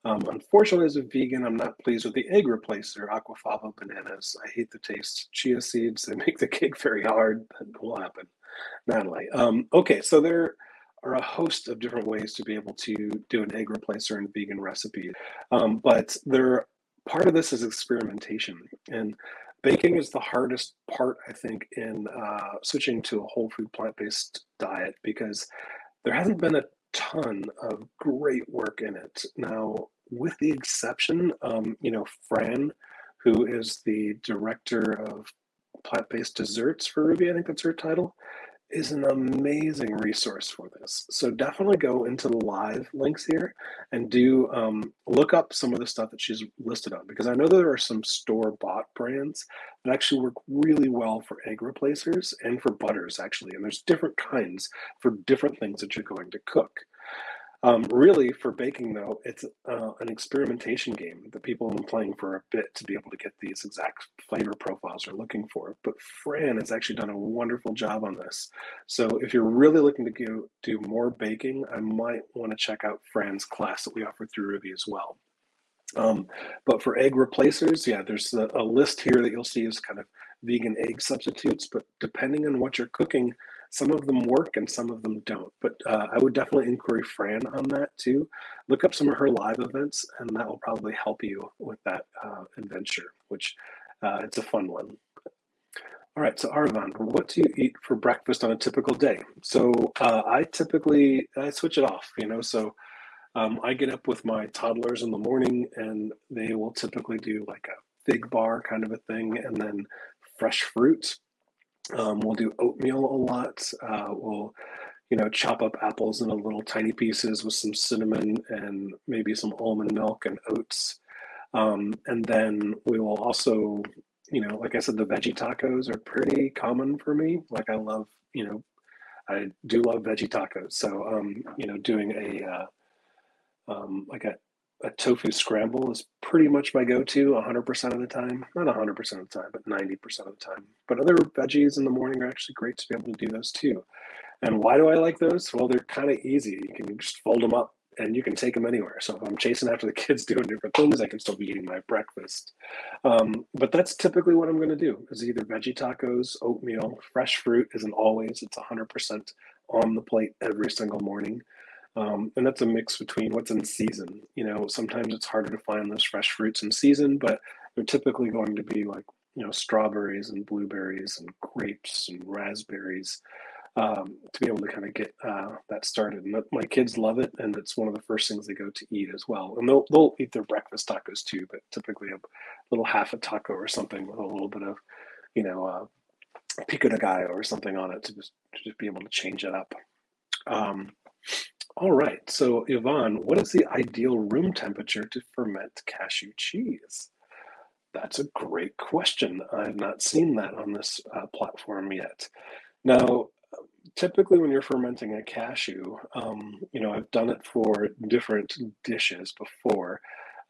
[0.05, 4.37] um, unfortunately, as a vegan, I'm not pleased with the egg replacer, aquafaba bananas.
[4.45, 5.29] I hate the taste.
[5.33, 7.45] Chia seeds, they make the cake very hard.
[7.59, 8.27] That will happen.
[8.87, 9.29] Natalie.
[9.31, 10.55] Um, okay, so there
[11.03, 14.29] are a host of different ways to be able to do an egg replacer in
[14.35, 15.13] vegan recipe.
[15.53, 16.67] Um, but there,
[17.09, 18.59] part of this is experimentation.
[18.91, 19.15] And
[19.63, 23.97] baking is the hardest part, I think, in uh, switching to a whole food plant
[23.97, 25.47] based diet because
[26.05, 29.25] there hasn't been a ton of great work in it.
[29.37, 32.73] Now, with the exception, um, you know, Fran,
[33.23, 35.27] who is the director of
[35.85, 38.15] plant based desserts for Rouxbe, I think that's her title,
[38.71, 41.07] is an amazing resource for this.
[41.11, 43.55] So definitely go into the live links here
[43.93, 47.35] and do um, look up some of the stuff that she's listed on because I
[47.35, 49.47] know there are some store bought brands
[49.85, 53.55] that actually work really well for egg replacers and for butters actually.
[53.55, 54.69] And there's different kinds
[55.01, 56.81] for different things that you're going to cook.
[57.65, 62.15] Um, really, for baking though, it's uh, an experimentation game that people have been playing
[62.15, 65.77] for a bit to be able to get these exact flavor profiles they're looking for.
[65.83, 68.49] But Fran has actually done a wonderful job on this.
[68.87, 72.85] So if you're really looking to go, do more baking, I might want to check
[72.85, 75.19] out Fran's class that we offer through Rouxbe as well.
[75.97, 76.29] Um,
[76.65, 79.99] but for egg replacers, yeah, there's a, a list here that you'll see is kind
[79.99, 80.07] of
[80.45, 81.67] vegan egg substitutes.
[81.67, 83.35] But depending on what you're cooking,
[83.71, 85.53] some of them work and some of them don't.
[85.61, 88.29] But uh, I would definitely inquiry Fran on that too.
[88.69, 92.05] Look up some of her live events, and that will probably help you with that
[92.25, 93.55] uh, adventure, which
[94.03, 94.97] uh, it's a fun one.
[96.17, 99.23] All right, so Arvan, what do you eat for breakfast on a typical day?
[99.43, 102.41] So uh, I typically I switch it off, you know.
[102.41, 102.75] So
[103.37, 107.45] um, I get up with my toddlers in the morning, and they will typically do
[107.47, 109.87] like a fig bar kind of a thing, and then
[110.39, 111.19] fresh fruit
[111.95, 113.73] um, we'll do oatmeal a lot.
[113.83, 114.55] Uh, we'll,
[115.11, 119.55] you know, chop up apples into little tiny pieces with some cinnamon and maybe some
[119.59, 121.01] almond milk and oats.
[121.55, 123.83] Um, and then we will also,
[124.31, 127.41] you know, like I said, the veggie tacos are pretty common for me.
[127.51, 128.63] Like I love, you know,
[129.29, 130.75] I do love veggie tacos.
[130.75, 132.67] So, um, you know, doing a, uh,
[133.69, 134.35] um, like a
[134.85, 138.45] a tofu scramble is pretty much my go-to 100% of the time.
[138.55, 140.65] Not 100% of the time but 90% of the time.
[140.87, 143.51] But other veggies in the morning are actually great to be able to do those
[143.51, 143.85] too.
[144.43, 145.53] And why do i like those?
[145.53, 146.61] Well they're kind of easy.
[146.63, 148.99] You can just fold them up and you can take them anywhere.
[149.01, 151.65] So if i'm chasing after the kids doing different things i can still be eating
[151.65, 152.53] my breakfast.
[153.05, 156.99] Um, but that's typically what i'm going to do is either veggie tacos oatmeal.
[157.13, 159.33] Fresh fruit isn't always it's 100%
[159.71, 161.43] on the plate every single morning
[161.97, 164.21] um, and that's a mix between what's in season.
[164.35, 167.41] You know, sometimes it's harder to find those fresh fruits in season, but
[167.75, 173.21] they're typically going to be like, you know, strawberries and blueberries and grapes and raspberries
[173.77, 176.25] um, to be able to kind of get uh, that started.
[176.25, 178.87] And my kids love it, and it's one of the first things they go to
[178.91, 179.55] eat as well.
[179.59, 182.19] And they'll, they'll eat their breakfast tacos too, but typically a
[182.71, 184.77] little half a taco or something with a little bit of,
[185.35, 185.85] you know, uh,
[186.67, 189.45] pico de gallo or something on it to just, to just be able to change
[189.45, 189.73] it up.
[190.49, 190.93] Um,
[191.79, 192.29] all right.
[192.29, 197.11] So, Yvonne, what is the ideal room temperature to ferment cashew cheese?
[197.95, 199.41] That's a great question.
[199.53, 202.29] I have not seen that on this uh, platform yet.
[202.85, 203.29] Now,
[203.97, 208.55] typically when you're fermenting a cashew, um, you know, I've done it for different
[208.85, 210.01] dishes before.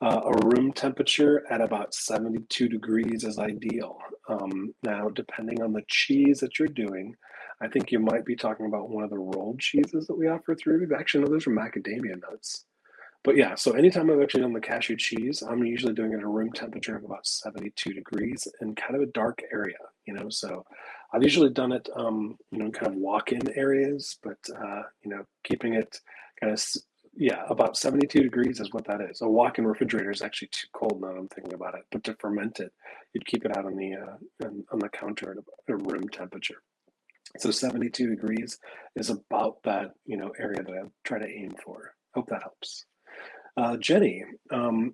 [0.00, 3.98] Uh, a room temperature at about 72 degrees is ideal.
[4.28, 7.16] Um, now, depending on the cheese that you're doing,
[7.60, 10.54] I think you might be talking about one of the rolled cheeses that we offer
[10.54, 10.88] through.
[10.96, 12.64] Actually, no, those are macadamia nuts.
[13.24, 16.22] But yeah, so anytime I've actually done the cashew cheese, I'm usually doing it at
[16.22, 19.76] a room temperature of about 72 degrees in kind of a dark area,
[20.06, 20.28] you know.
[20.30, 20.64] So
[21.12, 25.24] I've usually done it, um, you know, kind of walk-in areas, but uh, you know,
[25.42, 25.98] keeping it
[26.40, 26.62] kind of
[27.20, 29.22] yeah, about 72 degrees is what that is.
[29.22, 31.82] A walk-in refrigerator is actually too cold now I'm thinking about it.
[31.90, 32.72] But to ferment it,
[33.12, 36.62] you'd keep it out on the uh, on the counter at a room temperature.
[37.38, 38.58] So 72 degrees
[38.94, 41.92] is about that, you know, area that I try to aim for.
[42.14, 42.86] Hope that helps.
[43.56, 44.92] Uh, Jenny, um,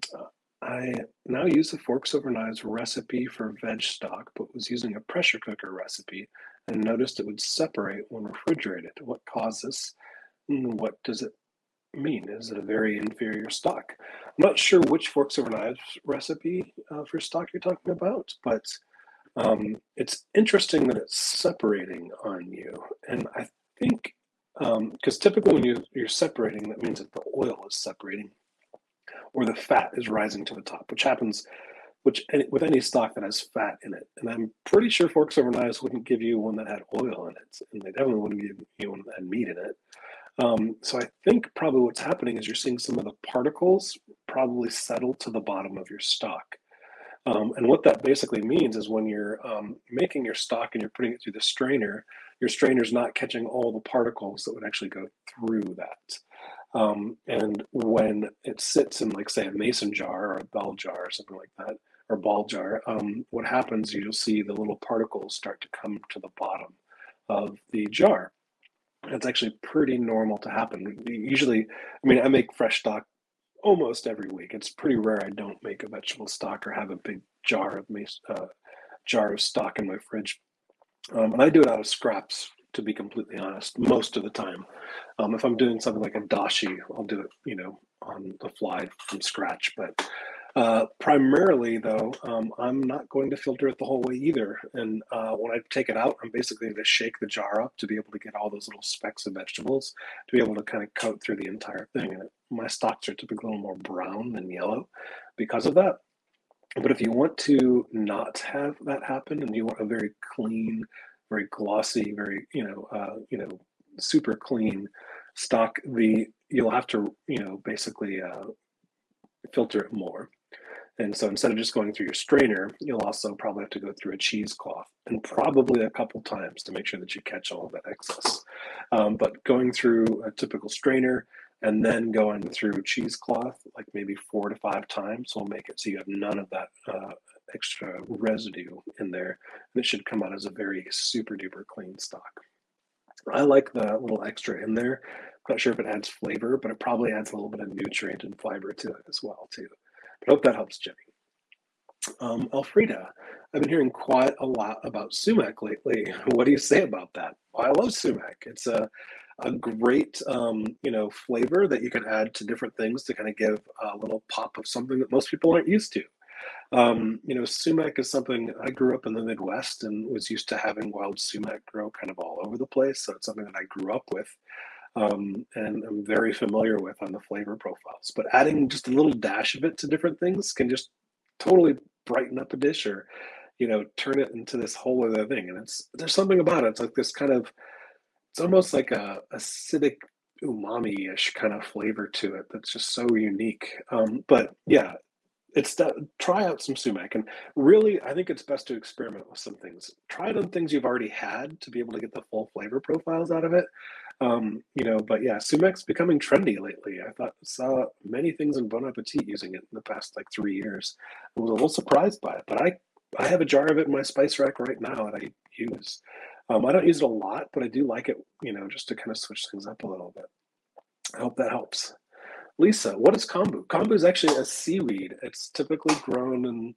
[0.62, 0.94] I
[1.26, 5.38] now use the forks over knives recipe for veg stock, but was using a pressure
[5.40, 6.28] cooker recipe
[6.68, 8.92] and noticed it would separate when refrigerated.
[9.02, 9.94] What causes?
[10.48, 11.32] What does it
[11.96, 12.28] mean?
[12.28, 13.94] Is it a very inferior stock?
[13.98, 18.64] I'm not sure which forks over knives recipe uh, for stock you're talking about, but
[19.36, 22.72] um, it's interesting that it's separating on you.
[23.08, 23.46] And I
[23.78, 24.14] think,
[24.58, 28.30] because um, typically when you, you're separating, that means that the oil is separating
[29.32, 31.46] or the fat is rising to the top, which happens
[32.04, 34.06] which with any stock that has fat in it.
[34.18, 37.34] And I'm pretty sure forks over knives wouldn't give you one that had oil in
[37.34, 39.76] it, and they definitely wouldn't give you one that had meat in it.
[40.42, 44.70] Um, so I think probably what's happening is you're seeing some of the particles probably
[44.70, 46.56] settle to the bottom of your stock.
[47.26, 50.90] Um, and what that basically means is when you're um, making your stock and you're
[50.90, 52.04] putting it through the strainer,
[52.40, 55.06] your strainer's not catching all the particles that would actually go
[55.38, 56.18] through that.
[56.78, 61.06] Um, and when it sits in, like, say, a mason jar or a bell jar
[61.06, 61.76] or something like that,
[62.10, 66.18] or ball jar, um, what happens, you'll see the little particles start to come to
[66.18, 66.74] the bottom
[67.28, 68.32] of the jar.
[69.08, 71.02] It's actually pretty normal to happen.
[71.06, 73.04] Usually, I mean, I make fresh stock
[73.62, 74.52] almost every week.
[74.54, 77.86] It's pretty rare I don't make a vegetable stock or have a big jar of
[78.28, 78.46] uh,
[79.06, 80.40] jar of stock in my fridge.
[81.12, 84.30] Um, and I do it out of scraps, to be completely honest, most of the
[84.30, 84.64] time.
[85.18, 88.48] Um, if I'm doing something like a dashi, I'll do it, you know, on the
[88.50, 89.72] fly from scratch.
[89.76, 90.08] But
[90.56, 94.58] uh, primarily, though, um, I'm not going to filter it the whole way either.
[94.74, 97.76] And uh, when I take it out, I'm basically going to shake the jar up
[97.78, 99.94] to be able to get all those little specks of vegetables
[100.28, 102.12] to be able to kind of coat through the entire thing.
[102.14, 104.88] And my stocks are typically a little more brown than yellow
[105.36, 105.96] because of that.
[106.76, 110.84] But if you want to not have that happen, and you want a very clean,
[111.30, 113.48] very glossy, very you know, uh, you know,
[113.98, 114.88] super clean
[115.36, 118.46] stock, the you'll have to you know basically uh,
[119.52, 120.30] filter it more.
[120.98, 123.92] And so instead of just going through your strainer, you'll also probably have to go
[123.92, 127.66] through a cheesecloth and probably a couple times to make sure that you catch all
[127.66, 128.44] of that excess.
[128.92, 131.26] Um, but going through a typical strainer
[131.62, 135.90] and then going through cheesecloth, like maybe four to five times, will make it so
[135.90, 137.12] you have none of that uh,
[137.54, 139.38] extra residue in there.
[139.74, 142.40] And it should come out as a very super duper clean stock.
[143.32, 145.00] I like the little extra in there.
[145.48, 147.74] I'm not sure if it adds flavor, but it probably adds a little bit of
[147.74, 149.68] nutrient and fiber to it as well, too.
[150.26, 150.96] I hope that helps, Jenny.
[152.20, 153.08] Um, Elfrida,
[153.52, 156.12] I've been hearing quite a lot about sumac lately.
[156.32, 157.34] What do you say about that?
[157.52, 158.44] Well, I love sumac.
[158.46, 158.88] It's a,
[159.40, 163.28] a great, um, you know, flavor that you can add to different things to kind
[163.28, 166.02] of give a little pop of something that most people aren't used to.
[166.72, 170.48] Um, you know, sumac is something I grew up in the Midwest and was used
[170.48, 173.04] to having wild sumac grow kind of all over the place.
[173.04, 174.28] So it's something that I grew up with
[174.96, 178.12] um, and I'm very familiar with on the flavor profiles.
[178.14, 180.90] But adding just a little dash of it to different things can just
[181.38, 181.76] totally
[182.06, 183.08] brighten up a dish or,
[183.58, 185.48] you know, turn it into this whole other thing.
[185.48, 186.68] And it's there's something about it.
[186.68, 187.52] It's like this kind of
[188.30, 189.96] it's almost like a acidic
[190.44, 193.68] umami-ish kind of flavor to it that's just so unique.
[193.90, 194.94] Um, but yeah,
[195.54, 197.24] it's that try out some sumac and
[197.56, 200.84] really i think it's best to experiment with some things try it on things you've
[200.84, 203.64] already had to be able to get the full flavor profiles out of it
[204.20, 206.98] um, you know, but yeah, sumac's becoming trendy lately.
[207.06, 210.54] I thought saw many things in Bon Appetit using it in the past like three
[210.56, 210.96] years.
[211.36, 212.74] I was a little surprised by it, but I
[213.18, 216.00] I have a jar of it in my spice rack right now that I use.
[216.48, 218.88] Um, I don't use it a lot, but I do like it, you know, just
[218.88, 220.26] to kind of switch things up a little bit.
[221.14, 221.94] I hope that helps.
[222.58, 223.66] Lisa, what is kombu?
[223.66, 225.14] Kombu is actually a seaweed.
[225.22, 226.74] It's typically grown in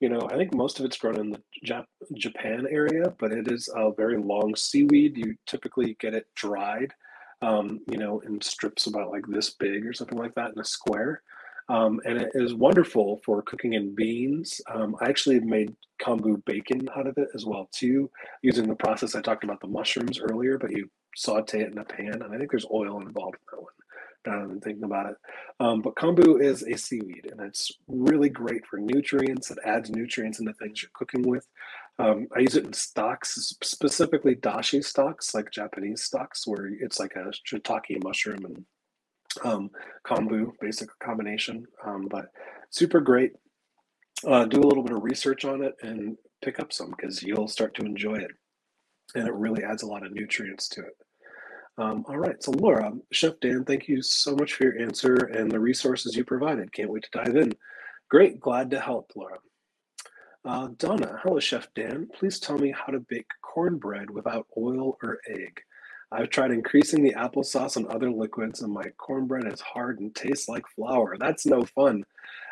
[0.00, 1.84] you know, I think most of it's grown in the Jap-
[2.14, 5.18] Japan area, but it is a very long seaweed.
[5.18, 6.92] You typically get it dried,
[7.42, 10.64] um, you know, in strips about like this big or something like that in a
[10.64, 11.22] square.
[11.68, 14.60] Um, and it is wonderful for cooking in beans.
[14.68, 18.10] Um, I actually made kombu bacon out of it as well too,
[18.42, 20.58] using the process I talked about the mushrooms earlier.
[20.58, 23.62] But you saute it in a pan, and I think there's oil involved in that
[23.62, 23.72] one
[24.26, 25.16] now that I'm thinking about it.
[25.60, 29.50] Um, but kombu is a seaweed, and it's really great for nutrients.
[29.50, 31.46] It adds nutrients into things you're cooking with.
[31.98, 37.12] Um, I use it in stocks, specifically dashi stocks, like Japanese stocks, where it's like
[37.16, 38.64] a shiitake mushroom and
[39.44, 39.70] um,
[40.06, 41.66] kombu, basic combination.
[41.84, 42.26] Um, but
[42.70, 43.32] super great.
[44.26, 47.48] Uh, do a little bit of research on it and pick up some because you'll
[47.48, 48.30] start to enjoy it.
[49.14, 50.94] And it really adds a lot of nutrients to it.
[51.80, 55.50] Um, all right, so Laura, Chef Dan, thank you so much for your answer and
[55.50, 56.70] the resources you provided.
[56.74, 57.54] Can't wait to dive in.
[58.10, 59.38] Great, glad to help, Laura.
[60.44, 62.06] Uh, Donna, hello, Chef Dan.
[62.18, 65.58] Please tell me how to bake cornbread without oil or egg.
[66.12, 70.50] I've tried increasing the applesauce and other liquids, and my cornbread is hard and tastes
[70.50, 71.16] like flour.
[71.18, 72.04] That's no fun.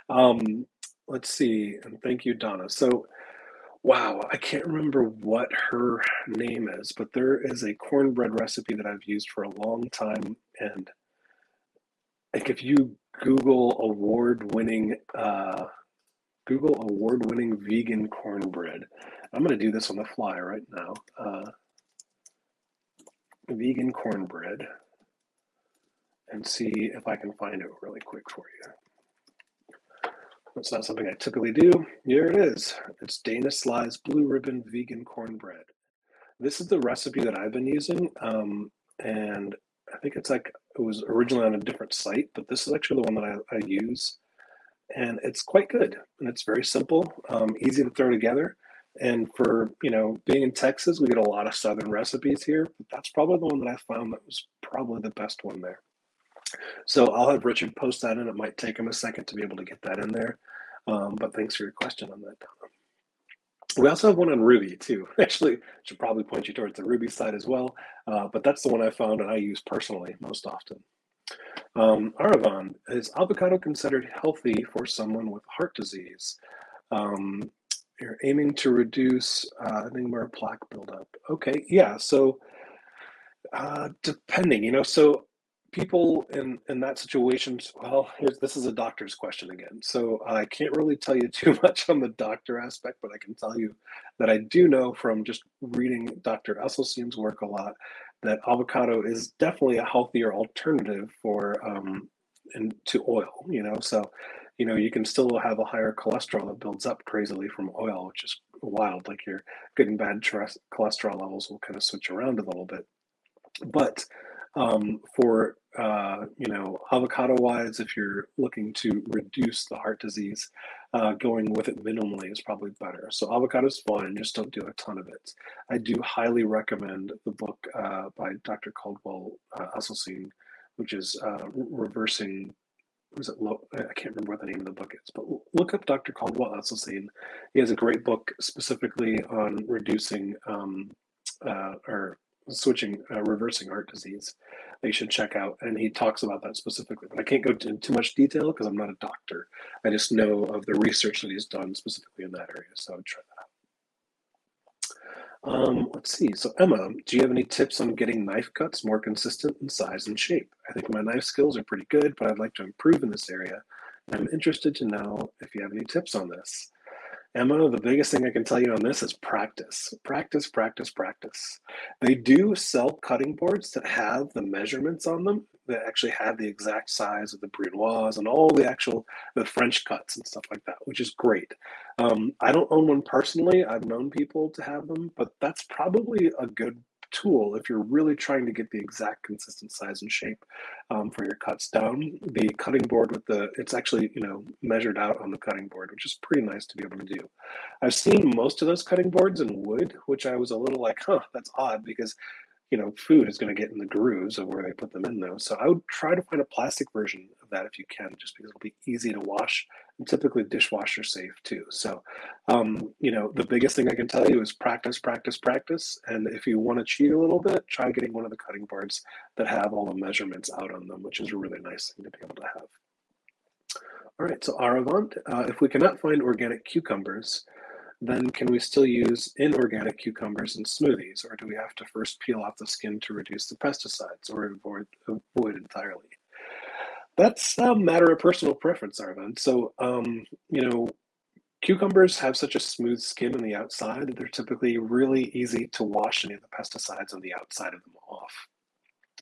[0.09, 0.65] Um,
[1.07, 2.71] let's see, and thank you, Donna.
[2.71, 3.07] So,
[3.83, 8.87] Wow, I can't remember what her name is, but there is a cornbread recipe that
[8.87, 10.37] I've used for a long time.
[10.59, 10.91] And
[12.35, 15.65] like if you Google award-winning uh,
[16.47, 18.83] Google award-winning vegan cornbread,
[19.33, 20.95] I'm going to do this on the fly right now.
[21.19, 21.51] Uh,
[23.49, 24.67] vegan cornbread
[26.31, 28.88] and see if I can find it really quick for you.
[30.59, 31.71] It's not something I typically do.
[32.05, 32.75] Here it is.
[33.01, 35.63] It's Dana Sly's Blue Ribbon Vegan Cornbread.
[36.41, 38.11] This is the recipe that I've been using.
[38.21, 39.55] Um, and
[39.95, 43.03] I think it's like, it was originally on a different site, but this is actually
[43.03, 44.19] the one that I, I use.
[44.97, 45.97] And it's quite good.
[46.19, 48.57] And it's very simple, um, easy to throw together.
[49.01, 52.65] And for, you know, being in Texas, we get a lot of Southern recipes here.
[52.65, 55.79] But that's probably the one that I found that was probably the best one there.
[56.87, 59.43] So I'll have Richard post that and it might take him a second to be
[59.43, 60.39] able to get that in there.
[60.87, 62.37] Um, but thanks for your question on that.
[63.77, 65.07] We also have one on Rouxbe too.
[65.21, 67.75] Actually, should probably point you towards the Rouxbe side as well.
[68.07, 70.83] Uh, but that's the one I found and I use personally most often.
[71.77, 72.15] Um,
[72.89, 76.37] is avocado considered healthy for someone with heart disease?
[76.91, 77.51] Um,
[78.01, 81.09] you're aiming to reduce uh, more plaque buildup.
[81.31, 81.97] Okay, yeah.
[81.99, 82.39] So
[83.53, 85.27] uh, depending, you know, so
[85.79, 88.11] people in in that situation well
[88.41, 89.81] this is a doctor's question again.
[89.83, 93.35] So i can't really tell you too much on the doctor aspect but i can
[93.35, 93.75] tell you
[94.19, 97.75] that i do know from just reading dr esselstyn's work a lot
[98.23, 102.09] that avocado is definitely a healthier alternative for um
[102.55, 103.79] and to oil you know?
[103.81, 104.11] So
[104.59, 108.07] you know you can still have a higher cholesterol that builds up crazily from oil
[108.09, 109.45] which is wild like your
[109.77, 112.85] good and bad cholesterol levels will kind of switch around a little bit.
[113.65, 114.05] But
[114.59, 120.51] um, for uh, you know avocado wise if you're looking to reduce the heart disease
[120.95, 124.67] uh, going with it minimally is probably better so avocado is fine just don't do
[124.67, 125.31] a ton of it
[125.71, 130.25] i do highly recommend the book uh, by dr caldwell uh, esselstyn
[130.77, 132.53] which is uh, reversing
[133.17, 135.87] was it I can't remember what the name of the book is, but look up
[135.87, 136.13] Dr.
[136.13, 137.07] Caldwell Esselstyn.
[137.55, 140.91] He has a great book specifically on reducing um,
[141.45, 142.19] uh, or
[142.49, 144.35] switching, uh, reversing heart disease.
[144.83, 147.09] They should check out, and he talks about that specifically.
[147.11, 149.49] But I can't go into too much detail because I'm not a doctor.
[149.85, 152.71] I just know of the research that he's done specifically in that area.
[152.75, 153.49] So I would try that out.
[155.45, 156.33] Um, let's see.
[156.35, 160.07] So Emma, do you have any tips on getting knife cuts more consistent in size
[160.09, 160.53] and shape?
[160.69, 163.31] I think my knife skills are pretty good, but I'd like to improve in this
[163.31, 163.63] area.
[164.13, 166.71] I'm interested to know if you have any tips on this.
[167.39, 169.95] Emma, the biggest thing I can tell you on this is practice.
[170.05, 171.61] Practice, practice, practice.
[172.01, 176.49] They do sell cutting boards that have the measurements on them that actually have the
[176.49, 180.65] exact size of the Brunoise and all the actual the French cuts and stuff like
[180.67, 181.53] that, which is great.
[181.99, 183.65] Um, I don't own one personally.
[183.65, 188.15] I've known people to have them, but that's probably a good tool if you're really
[188.15, 190.45] trying to get the exact consistent size and shape
[190.91, 192.19] um, for your cuts down.
[192.23, 195.91] The cutting board with the, it's actually, you know, measured out on the cutting board,
[195.91, 197.29] which is pretty nice to be able to do.
[197.83, 200.99] I've seen most of those cutting boards in wood, which I was a little like,
[201.05, 202.15] huh, that's odd because
[202.71, 205.05] you know, food is going to get in the grooves of where they put them
[205.07, 205.39] in though.
[205.39, 208.37] So I would try to find a plastic version of that if you can, just
[208.37, 209.67] because it'll be easy to wash
[209.99, 211.65] and typically dishwasher safe too.
[211.71, 212.03] So,
[212.49, 215.99] um, you know, the biggest thing I can tell you is practice, practice, practice.
[216.07, 218.67] And if you want to cheat a little bit, try getting one of the cutting
[218.67, 219.03] boards
[219.37, 222.11] that have all the measurements out on them, which is a really nice thing to
[222.11, 222.67] be able to have.
[224.21, 227.45] All right, so Aravant, uh, if we cannot find organic cucumbers,
[228.01, 232.21] then can we still use inorganic cucumbers in smoothies, or do we have to first
[232.21, 236.07] peel off the skin to reduce the pesticides or avoid, avoid entirely?
[237.17, 239.37] That's a matter of personal preference, Arvin.
[239.37, 240.89] So, um, you know,
[241.63, 245.83] cucumbers have such a smooth skin on the outside that they're typically really easy to
[245.83, 248.33] wash any of the pesticides on the outside of them off.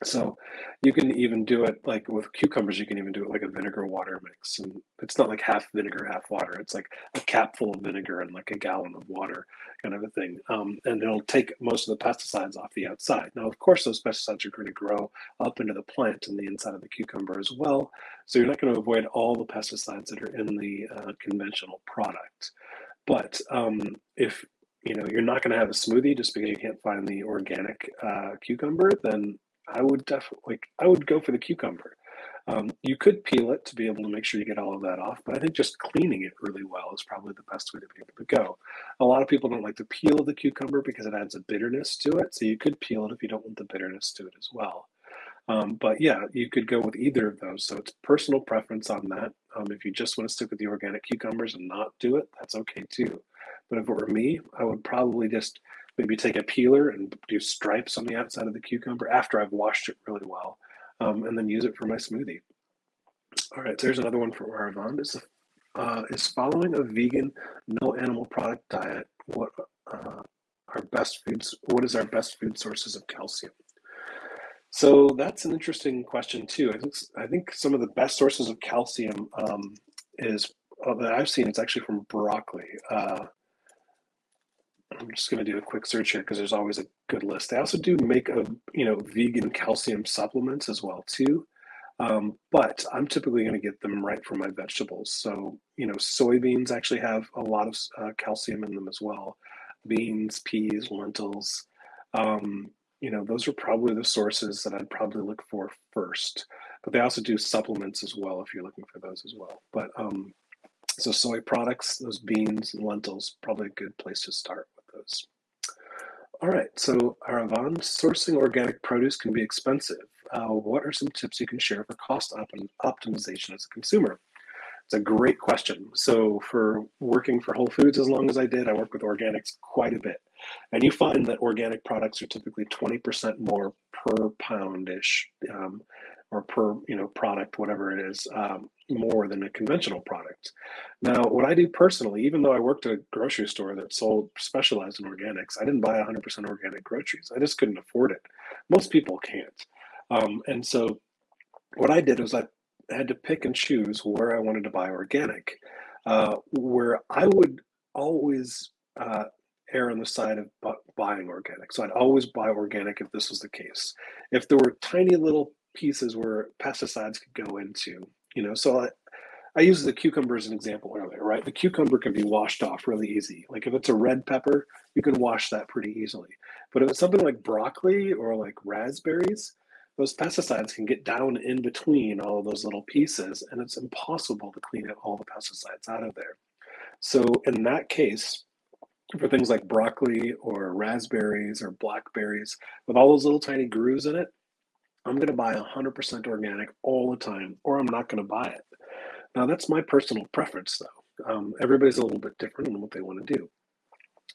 [0.04, 0.36] So
[0.82, 3.48] you can even do it like with cucumbers, you can even do it like a
[3.48, 4.58] vinegar water mix.
[4.58, 6.60] And it's not like half vinegar, half water.
[6.60, 9.46] It's like a cap full of vinegar and like a gallon of water
[9.82, 10.38] kind of a thing.
[10.50, 13.30] Um, and it'll take most of the pesticides off the outside.
[13.34, 16.46] Now, of course, those pesticides are going to grow up into the plant and the
[16.46, 17.90] inside of the cucumber as well.
[18.26, 21.80] So you're not going to avoid all the pesticides that are in the uh, conventional
[21.86, 22.50] product.
[23.06, 24.44] But um, if
[24.84, 27.22] you know you're not going to have a smoothie just because you can't find the
[27.22, 29.38] organic uh, cucumber, then
[29.68, 31.96] I would definitely I would go for the cucumber.
[32.48, 34.82] Um, you could peel it to be able to make sure you get all of
[34.82, 37.80] that off, but I think just cleaning it really well is probably the best way
[37.80, 38.58] to be able to go.
[39.00, 41.96] A lot of people don't like to peel the cucumber because it adds a bitterness
[41.98, 44.34] to it, so you could peel it if you don't want the bitterness to it
[44.38, 44.88] as well.
[45.48, 47.64] Um, but yeah, you could go with either of those.
[47.66, 49.32] So it's personal preference on that.
[49.56, 52.28] Um, if you just want to stick with the organic cucumbers and not do it,
[52.38, 53.20] that's okay too.
[53.70, 55.60] But if it were me, I would probably just
[55.98, 59.52] maybe take a peeler and do stripes on the outside of the cucumber after I've
[59.52, 60.58] washed it really well,
[61.00, 62.40] um, and then use it for my smoothie.
[63.56, 65.00] All right, so here's another one from Aravon.
[65.00, 65.16] Is,
[65.74, 67.32] uh, is following a vegan,
[67.68, 69.50] no animal product diet what
[69.92, 70.22] uh,
[70.68, 71.54] our best foods?
[71.64, 73.52] What is our best food sources of calcium?
[74.70, 76.72] So that's an interesting question too.
[76.72, 79.74] I think I think some of the best sources of calcium um,
[80.18, 80.50] is
[80.86, 81.48] uh, that I've seen.
[81.48, 82.66] It's actually from broccoli.
[82.90, 83.26] Uh,
[84.98, 87.50] I'm just going to do a quick search here because there's always a good list.
[87.50, 91.46] They also do make a you know vegan calcium supplements as well too.
[91.98, 95.12] Um, but I'm typically going to get them right from my vegetables.
[95.14, 99.36] So you know, soybeans actually have a lot of uh, calcium in them as well.
[99.86, 101.64] Beans, peas, lentils.
[102.14, 106.46] Um, you know, those are probably the sources that I'd probably look for first.
[106.82, 109.62] But they also do supplements as well if you're looking for those as well.
[109.72, 110.32] But um,
[110.98, 115.26] so soy products, those beans and lentils, probably a good place to start those.
[116.42, 119.96] All right, so Aravan, sourcing organic produce can be expensive.
[120.32, 122.50] Uh, what are some tips you can share for cost op
[122.84, 124.20] optimization as a consumer?
[124.84, 125.88] It's a great question.
[125.94, 129.52] So for working for Whole Foods as long as I did, I work with organics
[129.60, 130.18] quite a bit.
[130.72, 135.80] And you find that organic products are typically 20% more per poundish um,
[136.30, 140.52] or per you know product, whatever it is, um, more than a conventional product.
[141.02, 144.30] Now, what I do personally, even though I worked at a grocery store that sold
[144.38, 147.30] specialized in organics, I didn't buy 100% organic groceries.
[147.34, 148.22] I just couldn't afford it.
[148.70, 149.66] Most people can't.
[150.10, 151.00] Um, and so
[151.76, 152.44] what I did was I
[152.90, 155.58] had to pick and choose where I wanted to buy organic,
[156.06, 157.60] uh, where I would
[157.94, 159.24] always uh,
[159.72, 161.72] err on the side of buying organic.
[161.72, 163.94] So I'd always buy organic if this was the case.
[164.30, 168.06] If there were tiny little pieces where pesticides could go into,
[168.36, 168.88] you know, so I,
[169.56, 171.44] I use the cucumber as an example earlier, right?
[171.44, 173.46] The cucumber can be washed off really easy.
[173.48, 176.28] Like if it's a red pepper, you can wash that pretty easily.
[176.72, 179.54] But if it's something like broccoli or like raspberries,
[179.96, 184.52] those pesticides can get down in between all of those little pieces, and it's impossible
[184.52, 186.36] to clean up all the pesticides out of there.
[187.00, 188.44] So in that case,
[189.18, 194.16] for things like broccoli or raspberries or blackberries, with all those little tiny grooves in
[194.16, 194.28] it,
[195.06, 198.48] I'm going to buy 100% organic all the time, or I'm not going to buy
[198.48, 198.62] it.
[199.36, 201.32] Now, that's my personal preference, though.
[201.32, 203.48] Um, everybody's a little bit different in what they want to do.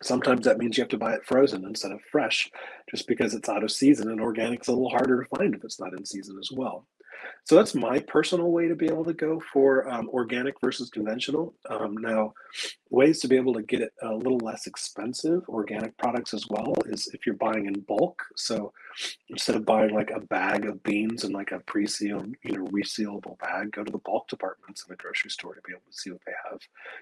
[0.01, 2.49] Sometimes that means you have to buy it frozen instead of fresh,
[2.89, 5.79] just because it's out of season, and organic's a little harder to find if it's
[5.79, 6.87] not in season as well.
[7.45, 11.53] So that's my personal way to be able to go for um, organic versus conventional.
[11.69, 12.33] Um, now,
[12.89, 16.73] ways to be able to get it a little less expensive, organic products as well,
[16.85, 18.23] is if you're buying in bulk.
[18.35, 18.71] So
[19.29, 23.37] instead of buying like a bag of beans and like a pre-sealed, you know, resealable
[23.39, 26.11] bag, go to the bulk departments in the grocery store to be able to see
[26.11, 26.59] what they have.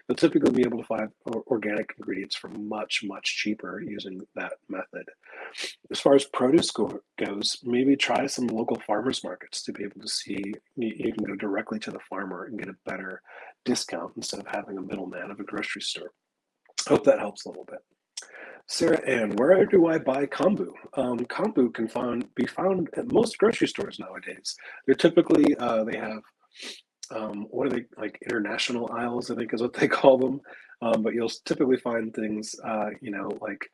[0.07, 1.10] You'll typically be able to find
[1.48, 5.06] organic ingredients for much, much cheaper using that method.
[5.91, 10.02] As far as produce go, goes, maybe try some local farmers markets to be able
[10.02, 13.22] to see you can go directly to the farmer and get a better
[13.66, 16.11] discount instead of having a middleman of a grocery store.
[16.88, 17.80] Hope that helps a little bit.
[18.71, 20.67] Sarah Ann, where do I buy kombu?
[20.93, 24.55] Um, kombu can found, be found at most grocery stores nowadays.
[24.85, 26.21] They're typically, uh, they have,
[27.09, 30.39] um, what are they, like international aisles, I think is what they call them.
[30.83, 33.65] Um, but you'll typically find things, uh, you know, like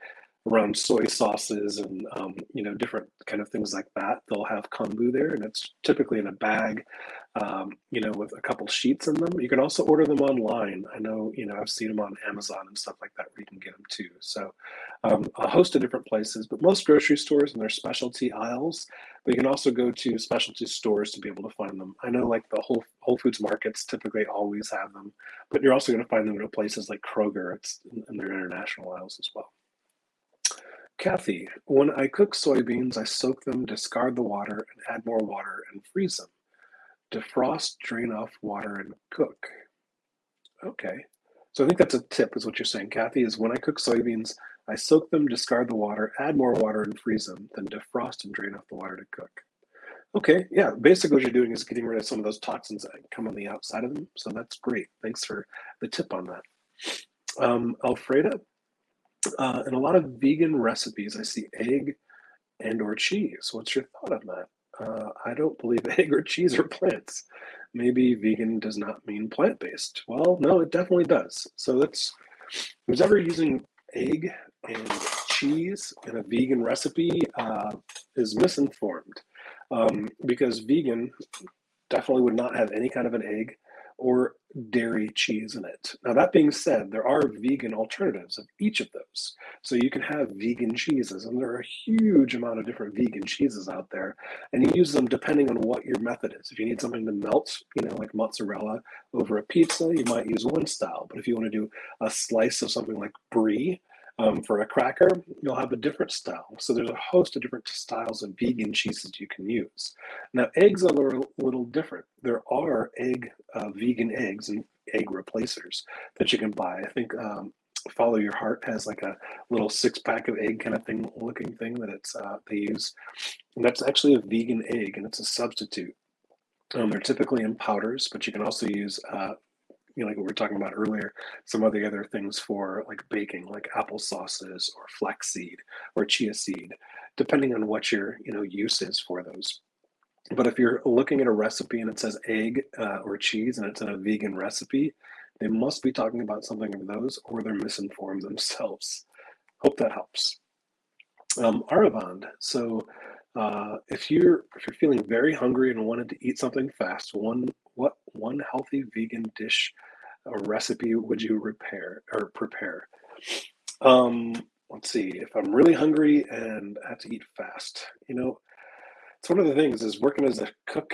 [0.47, 4.19] around soy sauces and um, you know different kind of things like that.
[4.29, 6.83] They'll have kombu there, and it's typically in a bag,
[7.41, 9.39] um, you know, with a couple sheets in them.
[9.39, 10.85] You can also order them online.
[10.93, 13.45] I know, you know, I've seen them on Amazon and stuff like that where you
[13.45, 14.09] can get them too.
[14.19, 14.53] So
[15.03, 18.85] um, a host of different places, but most grocery stores and their specialty aisles.
[19.25, 21.95] But you can also go to specialty stores to be able to find them.
[22.03, 25.11] I know, like the Whole Whole Foods markets typically always have them,
[25.49, 27.55] but you're also going to find them in places like Kroger.
[27.55, 29.49] It's in their international aisles as well.
[30.97, 35.63] Kathy, when I cook soybeans, I soak them, discard the water, and add more water
[35.71, 36.29] and freeze them.
[37.13, 39.47] Defrost, drain off water, and cook.
[40.63, 41.05] Okay.
[41.53, 43.79] So I think that's a tip, is what you're saying, Kathy, is when I cook
[43.79, 44.33] soybeans,
[44.67, 48.33] I soak them, discard the water, add more water, and freeze them, then defrost and
[48.33, 49.31] drain off the water to cook.
[50.15, 52.91] Okay, yeah, basically what you're doing is getting rid of some of those toxins that
[53.11, 54.07] come on the outside of them.
[54.15, 54.87] So that's great.
[55.03, 55.45] Thanks for
[55.81, 56.41] the tip on that.
[57.37, 58.39] Um, Alfreda,
[59.39, 61.95] uh, in a lot of vegan recipes, I see egg
[62.59, 63.49] and or cheese.
[63.51, 64.47] What's your thought on that?
[64.79, 67.23] Uh, I don't believe egg or cheese are plants.
[67.73, 70.03] Maybe vegan does not mean plant-based.
[70.07, 71.47] Well, no, it definitely does.
[71.55, 72.13] So let's,
[72.87, 74.31] who's ever using egg
[74.67, 74.91] and
[75.27, 77.71] cheese in a vegan recipe uh,
[78.15, 79.21] is misinformed
[79.71, 81.11] um, because vegan
[81.89, 83.55] definitely would not have any kind of an egg
[83.97, 84.33] or
[84.69, 85.95] dairy cheese in it.
[86.03, 89.35] Now, that being said, there are vegan alternatives of each of those.
[89.61, 93.23] So you can have vegan cheeses, and there are a huge amount of different vegan
[93.23, 94.15] cheeses out there,
[94.53, 96.51] and you use them depending on what your method is.
[96.51, 98.79] If you need something to melt, you know, like mozzarella
[99.13, 101.07] over a pizza, you might use one style.
[101.09, 101.69] But if you want to do
[102.01, 103.81] a slice of something like brie,
[104.17, 105.09] um, for a cracker,
[105.41, 106.47] you'll have a different style.
[106.59, 109.93] So there's a host of different styles of vegan cheeses you can use.
[110.33, 112.05] Now, eggs are a little, little different.
[112.21, 114.63] There are egg uh, vegan eggs and
[114.93, 115.83] egg replacers
[116.17, 116.81] that you can buy.
[116.81, 117.53] I think um,
[117.91, 119.17] Follow Your Heart has like a
[119.49, 122.93] little six pack of egg kind of thing looking thing that it's uh, they use,
[123.55, 125.93] and that's actually a vegan egg and it's a substitute.
[126.73, 129.33] Um, they're typically in powders, but you can also use uh,
[129.95, 131.13] you know, like we were talking about earlier,
[131.45, 135.57] some of the other things for like baking, like apple sauces or flaxseed
[135.95, 136.73] or chia seed,
[137.17, 139.61] depending on what your you know use is for those.
[140.35, 143.67] But if you're looking at a recipe and it says egg uh, or cheese and
[143.67, 144.93] it's in a vegan recipe,
[145.39, 149.05] they must be talking about something of those or they're misinformed themselves.
[149.59, 150.39] Hope that helps.
[151.37, 152.25] Um, Aravand.
[152.39, 152.87] So
[153.35, 157.47] uh, if you're if you're feeling very hungry and wanted to eat something fast, one
[157.75, 159.73] what one healthy vegan dish
[160.25, 162.87] or recipe would you repair or prepare?
[163.81, 164.33] Um,
[164.69, 165.13] let's see.
[165.15, 168.39] If I'm really hungry and I have to eat fast, you know,
[169.19, 170.93] it's one of the things is working as a cook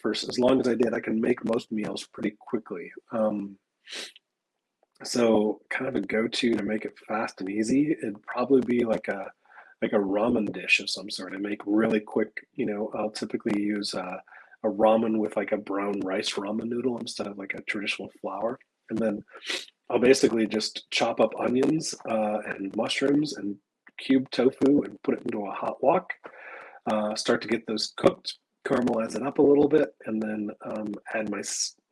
[0.00, 2.90] for as long as I did, I can make most meals pretty quickly.
[3.12, 3.56] Um,
[5.04, 9.08] so kind of a go-to to make it fast and easy, it'd probably be like
[9.08, 9.26] a
[9.80, 11.34] like a ramen dish of some sort.
[11.34, 12.46] I make really quick.
[12.54, 14.18] You know, I'll typically use uh,
[14.64, 18.58] a ramen with like a brown rice ramen noodle instead of like a traditional flour.
[18.90, 19.24] And then
[19.90, 23.56] I'll basically just chop up onions uh, and mushrooms and
[23.98, 26.10] cube tofu and put it into a hot wok.
[26.90, 30.94] Uh, start to get those cooked, caramelize it up a little bit, and then um,
[31.14, 31.42] add my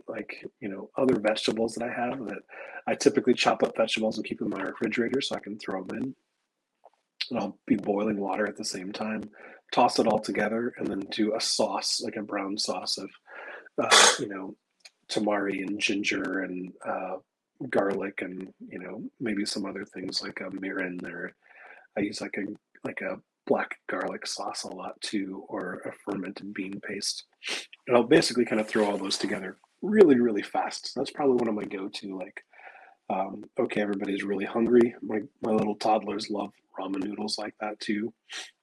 [0.08, 2.40] like you know other vegetables that I have that
[2.86, 5.98] I typically chop up vegetables and keep in my refrigerator so I can throw them
[5.98, 6.14] in.
[7.30, 9.30] And I'll be boiling water at the same time
[9.72, 13.10] toss it all together, and then do a sauce, like a brown sauce of,
[13.82, 14.54] uh, you know,
[15.10, 17.16] tamari and ginger and uh,
[17.68, 21.00] garlic, and you know maybe some other things like a mirin.
[21.00, 21.34] There,
[21.96, 22.44] I use like a
[22.86, 23.16] like a
[23.46, 27.24] black garlic sauce a lot too, or a fermented bean paste.
[27.86, 30.92] And I'll basically kind of throw all those together really, really fast.
[30.94, 32.16] That's probably one of my go-to.
[32.16, 32.44] Like,
[33.08, 34.94] um, okay, everybody's really hungry.
[35.02, 38.12] My my little toddlers love ramen noodles like that too.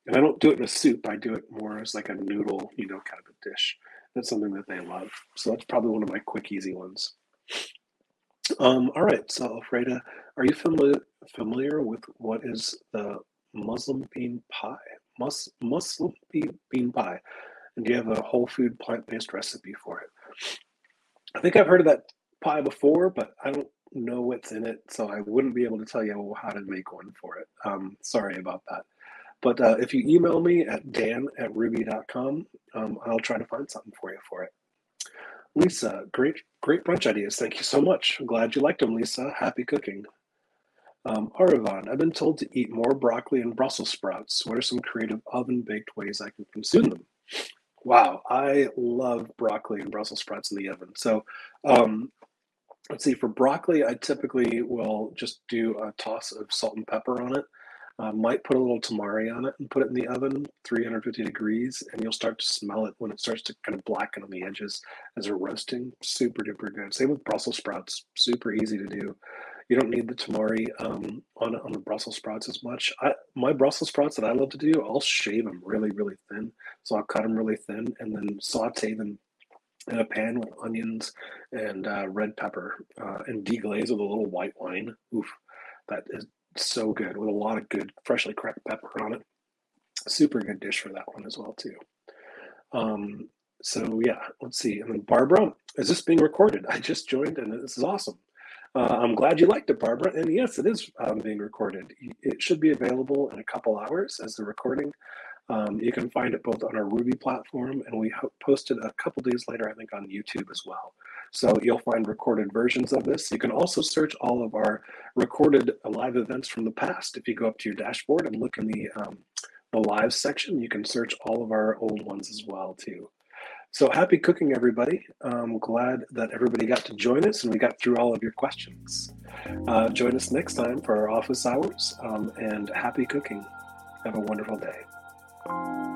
[0.07, 1.07] And I don't do it in a soup.
[1.07, 3.77] I do it more as like a noodle, you know, kind of a dish.
[4.15, 5.09] That's something that they love.
[5.35, 7.13] So that's probably one of my quick, easy ones.
[8.59, 9.29] Um, all right.
[9.31, 9.99] So, Alfreda,
[10.37, 11.01] are you familiar
[11.35, 13.17] familiar with what is the
[13.53, 14.77] Muslim bean pie?
[15.19, 17.19] Mus, Muslim bean, bean pie.
[17.75, 20.09] And do you have a whole food plant based recipe for it?
[21.35, 22.03] I think I've heard of that
[22.43, 25.85] pie before, but I don't know what's in it, so I wouldn't be able to
[25.85, 27.47] tell you how to make one for it.
[27.65, 28.83] Um, sorry about that.
[29.41, 33.69] But uh, if you email me at dan at rouxbe.com, um, I'll try to find
[33.69, 34.51] something for you for it.
[35.55, 37.35] Lisa, great, great brunch ideas.
[37.35, 38.17] Thank you so much.
[38.19, 39.33] I'm glad you liked them, Lisa.
[39.37, 40.03] Happy cooking.
[41.05, 44.45] Um, Aravan, I've been told to eat more broccoli and Brussels sprouts.
[44.45, 47.05] What are some creative oven baked ways I can consume them?
[47.83, 50.89] Wow, I love broccoli and Brussels sprouts in the oven.
[50.97, 51.23] So,
[51.65, 52.11] um,
[52.89, 57.21] let's see, for broccoli, I typically will just do a toss of salt and pepper
[57.21, 57.45] on it.
[57.99, 61.23] Uh, might put a little tamari on it and put it in the oven, 350
[61.23, 64.29] degrees, and you'll start to smell it when it starts to kind of blacken on
[64.29, 64.81] the edges
[65.17, 65.91] as they're roasting.
[66.03, 66.93] Super duper good.
[66.93, 69.15] Same with Brussels sprouts, super easy to do.
[69.69, 72.93] You don't need the tamari um, on on the Brussels sprouts as much.
[73.01, 76.51] I, my Brussels sprouts that I love to do, I'll shave them really really thin.
[76.83, 79.17] So I'll cut them really thin and then saute them
[79.89, 81.13] in a pan with onions
[81.51, 84.95] and uh, red pepper uh, and deglaze with a little white wine.
[85.15, 85.31] Oof,
[85.89, 86.25] that is
[86.65, 89.21] so good with a lot of good freshly cracked pepper on it.
[90.07, 91.75] Super good dish for that one as well too.
[92.71, 93.29] Um,
[93.61, 94.79] so yeah, let's see.
[94.79, 96.65] And then Barbara, is this being recorded?
[96.69, 98.17] I just joined and this is awesome.
[98.75, 100.13] Uh, I'm glad you liked it, Barbara.
[100.13, 101.93] And yes, it is um, being recorded.
[102.21, 104.91] It should be available in a couple hours as the recording.
[105.49, 108.13] Um, you can find it both on our Rouxbe platform, and we
[108.43, 110.93] posted a couple days later, I think, on YouTube as well.
[111.31, 113.31] So you'll find recorded versions of this.
[113.31, 114.83] You can also search all of our
[115.15, 117.17] recorded live events from the past.
[117.17, 119.17] If you go up to your dashboard and look in the um,
[119.73, 123.09] the live section, you can search all of our old ones as well too.
[123.71, 125.05] So happy cooking, everybody.
[125.21, 128.31] I'm glad that everybody got to join us and we got through all of your
[128.31, 129.13] questions.
[129.67, 133.45] Uh, join us next time for our office hours um, and happy cooking.
[134.05, 135.86] Have a wonderful day.